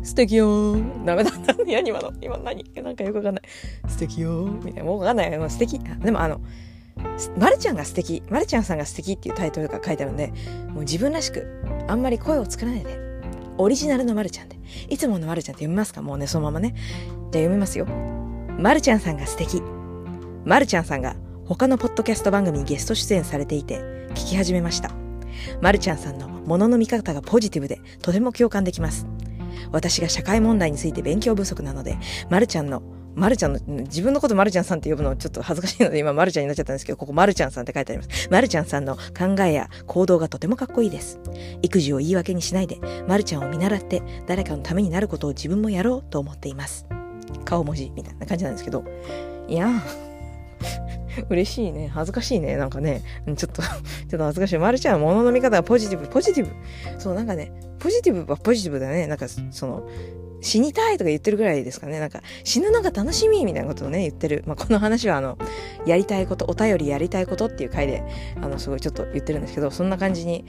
[0.10, 1.05] 素敵よー。
[1.05, 1.53] ダメだった。
[1.53, 2.64] 何今の今何？
[2.84, 3.43] なんかよくわかんない。
[3.88, 4.66] 素敵よー。
[4.66, 4.84] みたいな。
[4.84, 5.38] もうわかんない。
[5.38, 5.78] もう素敵。
[5.80, 6.41] でもあの、
[7.38, 8.24] まるちゃんが素敵。
[8.28, 10.34] まるちゃんさんが素敵っていうタイトルが書いてあるんで、
[10.70, 11.47] もう自分らしく、
[11.88, 12.97] あんまり声を作らないで。
[13.60, 14.57] オリジナルのまるちゃんで。
[14.89, 16.01] いつものまるちゃんって読みますか？
[16.01, 16.74] もうね、そのままね。
[16.74, 17.86] じゃあ読みますよ。
[17.86, 19.62] まるちゃんさんが素敵。
[20.43, 23.78] まるちゃんさんが他のポッドキャスト番組にゲスト出演されていて、
[24.10, 24.89] 聞き始めました。
[25.62, 29.05] まるちゃんさんのものの見方がポジティブで、とても共感できます。
[29.72, 31.97] 私が社会問題について勉強不足なので、
[32.30, 32.82] まるちゃんの
[33.16, 38.30] まるちゃんの、自分のことまるちゃんさんって呼ぶのちょっと恥ずかしいので今まるちゃんになっちゃったんですけど、ここまるちゃんさんって書いてあります。
[38.30, 41.20] まるちゃんさんの考えや行動がとてもかっこいいです。
[41.62, 46.86] 育児を言い訳にしないで、まるちゃんを見習って誰かのためになることを自分もやろうと思っています。
[47.43, 48.86] 顔文字みたいな感じなんですけど。
[49.47, 49.70] いや
[51.30, 51.89] 嬉しいね。
[51.93, 52.55] 恥ずかしいね。
[52.55, 54.57] なんかね、ちょっと、ちょっと恥ずかしい。
[54.60, 56.51] まるちゃん物の見方がポジティブ、ポジティブ。
[56.99, 59.08] そう、なんかね、ポジティブはポジティブだね。
[59.08, 59.88] なんか、その、
[60.42, 62.00] 死にたいとか言ってるぐらいですかね。
[62.00, 64.44] なんか、死ぬのが楽しみみたいなことをね、言ってる。
[64.46, 65.38] まあ、この話は、あの、
[65.86, 68.04] やりたいこと、お便りやりたいことっていう回で、
[68.42, 70.46] あの、すごいちょっと言ってるんですけど、そんな感じに、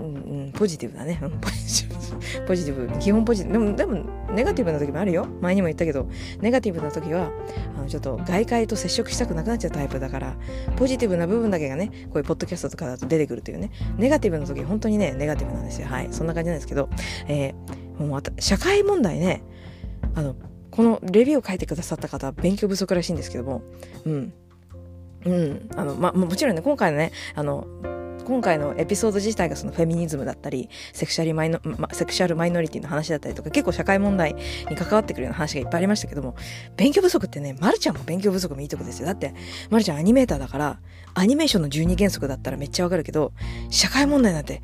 [0.00, 1.18] うん、ポジティブだね。
[1.20, 2.46] ポジティブ。
[2.46, 2.98] ポジティブ。
[2.98, 3.58] 基本ポジティブ。
[3.58, 5.26] でも、でも、ネガティブな時もあるよ。
[5.40, 6.08] 前にも言ったけど、
[6.40, 7.30] ネガティブな時は、
[7.76, 10.36] あの、ちょっと外界と接触したくなくなっちゃうタイプだから、
[10.76, 15.88] ポジティブな部分だけがね、こういうポッドキャストとかだと出てくるというね、ネガティブな時、本当にね、ネガティブなんですよ。
[15.88, 16.08] はい。
[16.10, 16.88] そんな感じなんですけど、
[17.28, 19.42] えー、もう、社会問題ね、
[20.14, 20.34] あの、
[20.70, 23.62] このレビューを書いてくださった方は勉強不足らしいんですけども、
[24.04, 24.32] うん。
[25.24, 25.68] うん。
[25.76, 27.66] あの、ま、もちろんね、今回のね、あの、
[28.24, 34.34] 今回のエピソード自体がそのフェミニズムだったり、セクシャルマイノ、ま、セクシャルマイノリティの話だったりとか、結構社会問題
[34.68, 36.34] に関わってくるような話がいっぱいありましたけども、
[36.76, 39.06] 勉強不足ってね、まるちゃんも勉強不足もいいとこですよ。
[39.06, 39.34] だって、
[39.70, 40.80] まるちゃんアニメーターだから、
[41.14, 43.32] アニメーションの12原則だったらめっちゃわかるけど、
[43.68, 44.62] 社会問題なんて、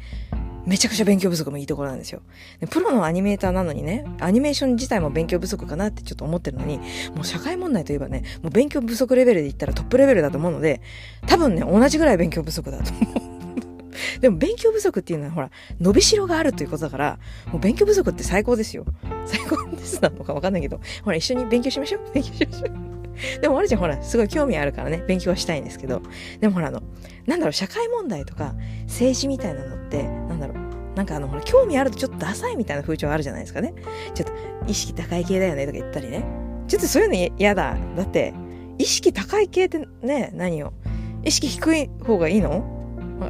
[0.66, 2.22] めちゃくちゃ勉強不足もいいところなんですよ。
[2.60, 6.78] でプロのアニメーターなのにね、アニメーション自体も勉強不足かなってちょっと思ってるのに、
[7.14, 10.80] もう社会問題といえばね、もう勉強不足レベルで言ったらトップレベルだと思うので、
[11.26, 13.35] 多分ね、同じぐらい勉強不足だと思う。
[14.20, 15.50] でも勉強不足っていうのはほら、
[15.80, 17.18] 伸びしろがあるということだから、
[17.52, 18.84] もう勉強不足って最高ですよ。
[19.24, 22.02] 最高ですなのかわかんないけど、ほら一緒に勉強しましょう。
[22.12, 23.40] 勉強しましょう。
[23.40, 26.02] でも、あるちゃんほら、すごい興味あるからね、勉強はしたいんですけど、
[26.40, 26.82] でもほらあの、
[27.26, 28.54] なんだろう、社会問題とか
[28.86, 30.56] 政治みたいなのって、なんだろう、
[30.96, 33.74] なんかあの、ほら、興味あるとちょっとダサいみたいな風潮あるじゃないですかね。
[34.14, 34.32] ちょっと、
[34.66, 36.24] 意識高い系だよねとか言ったりね。
[36.68, 37.76] ちょっとそういうの嫌だ。
[37.96, 38.34] だって、
[38.78, 40.72] 意識高い系ってね、何よ。
[41.24, 42.75] 意識低い方がいいの？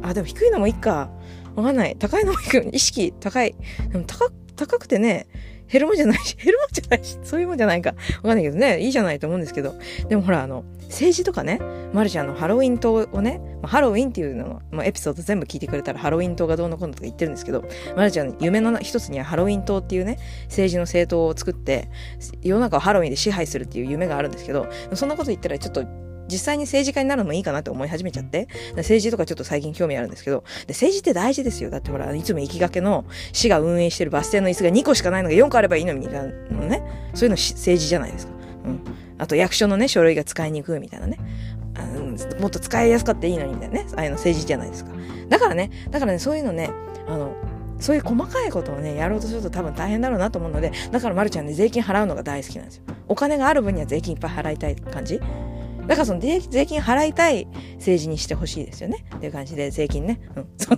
[0.03, 1.09] あ、でも低いのもいいか。
[1.55, 1.95] わかんない。
[1.97, 3.55] 高いのもいいけど、意識高い。
[3.91, 5.27] でも高、高くてね、
[5.69, 7.89] 減るもんじゃないし、 減るもんじゃないし、そういうもんじゃないか。
[7.89, 9.75] わかんないけどね、いいじゃないと思うんですけど。
[10.07, 11.59] でもほら、あの、政治とかね、
[11.93, 17.65] マルちゃんのハロウィン島をね、まあハロウィンっていうのの、まあ、エピソード全部聞いてくれたらハロウィン島がどうのこうのとか言ってるんですけど、
[17.95, 21.89] マルちゃんの夢の一つにはハロウィン島っていうね、政治の政党を作って、
[22.41, 25.83] 世の中をハロウィンで支配するっていう夢があるんですけど、そんなこと言ったらちょっと
[26.27, 31.69] 実際に政治家になるのもいいかなって思い始めちゃって、政治とかちょっと最近興味あるんですけど、で政治って大事ですよ。
[31.69, 36.21] だってほら、いつも行きがけの市が運営してるバス停の椅子が2個しかないのが4個あればいいのに、の
[36.67, 36.83] ね。
[37.13, 38.33] そういうの政治じゃないですか。
[38.65, 38.81] うん。
[39.17, 41.17] あと役所のね、書類が使いにくいみたいなね。
[42.39, 43.87] もっと使いやすかったらいいのにみたいなね。
[43.95, 44.91] ああいうの政治じゃないですか。
[45.29, 46.71] だからね、だからね、そういうのね、
[47.07, 47.35] あの、
[47.79, 52.83] そういう細かいことをね、やろうとすると多分大変だろうなと思うので、だからまるちゃんね、税金払うのが大好きなんですよ。
[53.07, 55.19] お金がある分には税金いっぱい払いたい感じ
[55.87, 59.05] だからその税金払いたい政治にしてほしいですよね。
[59.15, 60.19] っていう感じで税金ね。
[60.35, 60.47] うん。
[60.57, 60.73] そ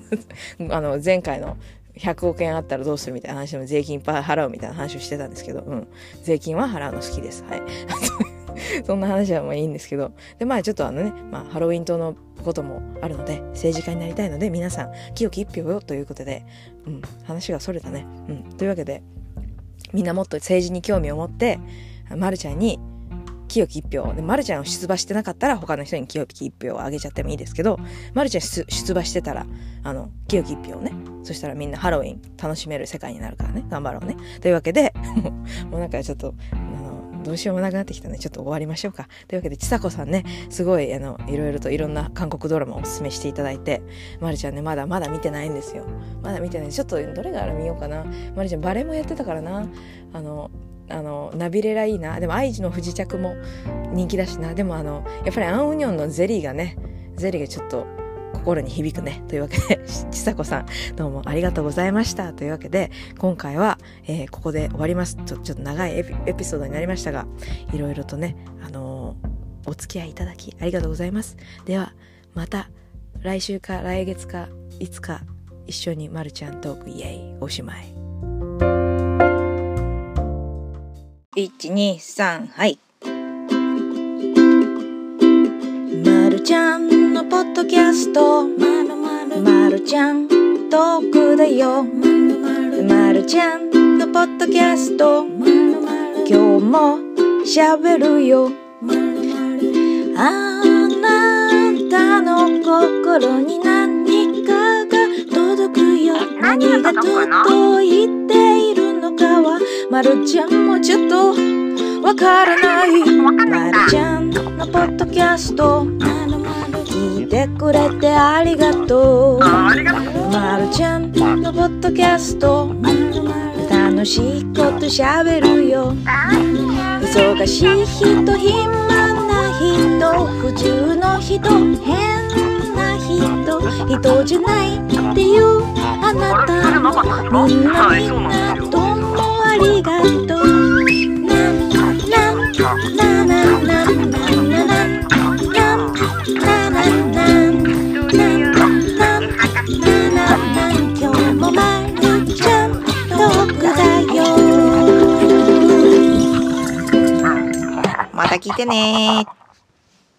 [0.75, 1.57] あの、前回の
[1.95, 5.87] 100億円あったらどうするみたいな話でも税金いっぱい払うみたいな話をしてたんですけど、うん。
[6.23, 7.43] 税金は払うの好きです。
[7.43, 7.61] はい。
[8.85, 10.11] そんな話はもういいんですけど。
[10.37, 16.45] で、まあちょっとあのね、まあハロウィン島のこともあるので、政治家になりたいので、皆さん、清き一票よということで、
[16.85, 18.05] うん、話がそれたね。
[18.27, 18.43] うん。
[18.57, 19.01] というわけで、
[19.91, 21.59] みんなもっと政治に興味を持って、
[22.15, 22.79] まるちゃんに
[23.49, 24.13] 清き一票。
[24.13, 27.77] で、まるちゃんを出馬してなかったら他の人に清き一票をあげちゃってもいいですけど、
[28.13, 29.45] まるちゃん出馬してたら、
[29.83, 30.93] あの、清き一票ね。
[31.23, 33.65] そしたらみんなハロウィン楽しめる世界になるからね。
[33.69, 34.15] 頑張ろうね。
[34.39, 35.29] というわけで、も
[35.65, 38.17] うもうなんかちょっと、あの、どうしようもなくなってきたね。
[38.17, 39.07] ちょっと終わりましょうか。
[39.27, 43.81] というわけで、ちさこさんね、すごい、あの、いろいろといろんな韓国ドラマをおすすめしていただいて、
[44.19, 45.85] まるちゃんね、まだまだ見てないんですよ。
[46.21, 46.69] まだ見てない。
[46.69, 48.05] ちょっとどれがある見ようかな。
[48.35, 49.67] まるちゃんバレエもやってたからな。
[50.13, 50.49] あの、
[50.89, 52.19] あの、ナビレラいいな。
[52.19, 53.35] でも、愛知の不時着も
[53.93, 54.53] 人気だしな。
[54.53, 56.77] でも、あの、やっぱりアンウニョンのゼリーがね、
[57.15, 57.85] ゼリーがちょっと
[58.33, 59.23] 心に響くね。
[59.27, 59.79] というわけで、
[60.11, 60.65] ちさこさん、
[60.95, 62.33] どうもありがとうございました。
[62.33, 63.77] というわけで、今回は、
[64.07, 65.17] えーここで終わります。
[65.25, 67.27] ちょちょっと長いエピエピソードになりましたが、
[67.73, 68.35] いろいろとね、
[68.65, 71.37] あのーお付き合いいただきありがとうございます。
[71.65, 71.93] では、
[72.33, 72.69] また
[73.21, 75.21] 来週か来月かいつか
[75.67, 78.08] 一緒にまるちゃんトークイエイおしまい。
[81.47, 82.77] 123はい。
[86.03, 88.43] まるちゃんのポッドキャスト。
[88.45, 89.41] まるまる。
[89.41, 90.27] まるちゃん
[90.69, 91.83] トークだよ。
[91.83, 92.83] まるまる。
[92.83, 95.23] まるちゃんのポッドキャスト。
[95.25, 96.25] まるまる。
[96.27, 98.49] 今日もしゃべるよ。
[98.81, 100.13] まるまる。
[100.17, 100.61] あ
[101.01, 106.15] なたの心に何かが届くよ。
[106.41, 108.78] 何が届いている？
[109.91, 111.33] まるちゃんもちょっと
[112.03, 113.03] わからない。
[113.19, 113.31] ま
[113.71, 115.83] るちゃんのポッドキャスト。
[116.85, 119.39] 聞いてくれてありがとう。
[119.39, 122.75] まるちゃんのポッドキャスト。
[123.69, 125.93] 楽しいことしゃべるよ。
[127.01, 128.67] 忙しい人暇
[129.25, 129.99] な人
[130.37, 131.39] 普通の人
[131.83, 132.27] 変
[132.75, 134.79] な人人じゃないっ
[135.15, 135.63] ていう
[136.03, 136.59] あなた。
[137.31, 138.88] もみんなみんなどうもあ
[139.79, 140.45] りがとう
[141.25, 142.53] なんなんなん
[142.95, 144.65] なんなんなんなんなん
[145.59, 147.63] なんなんなんなん
[148.11, 152.69] なんなんなんなんなん今日もまるちゃん
[153.11, 153.69] 僕だ
[154.01, 154.19] よ
[158.13, 159.38] また聞いてねー。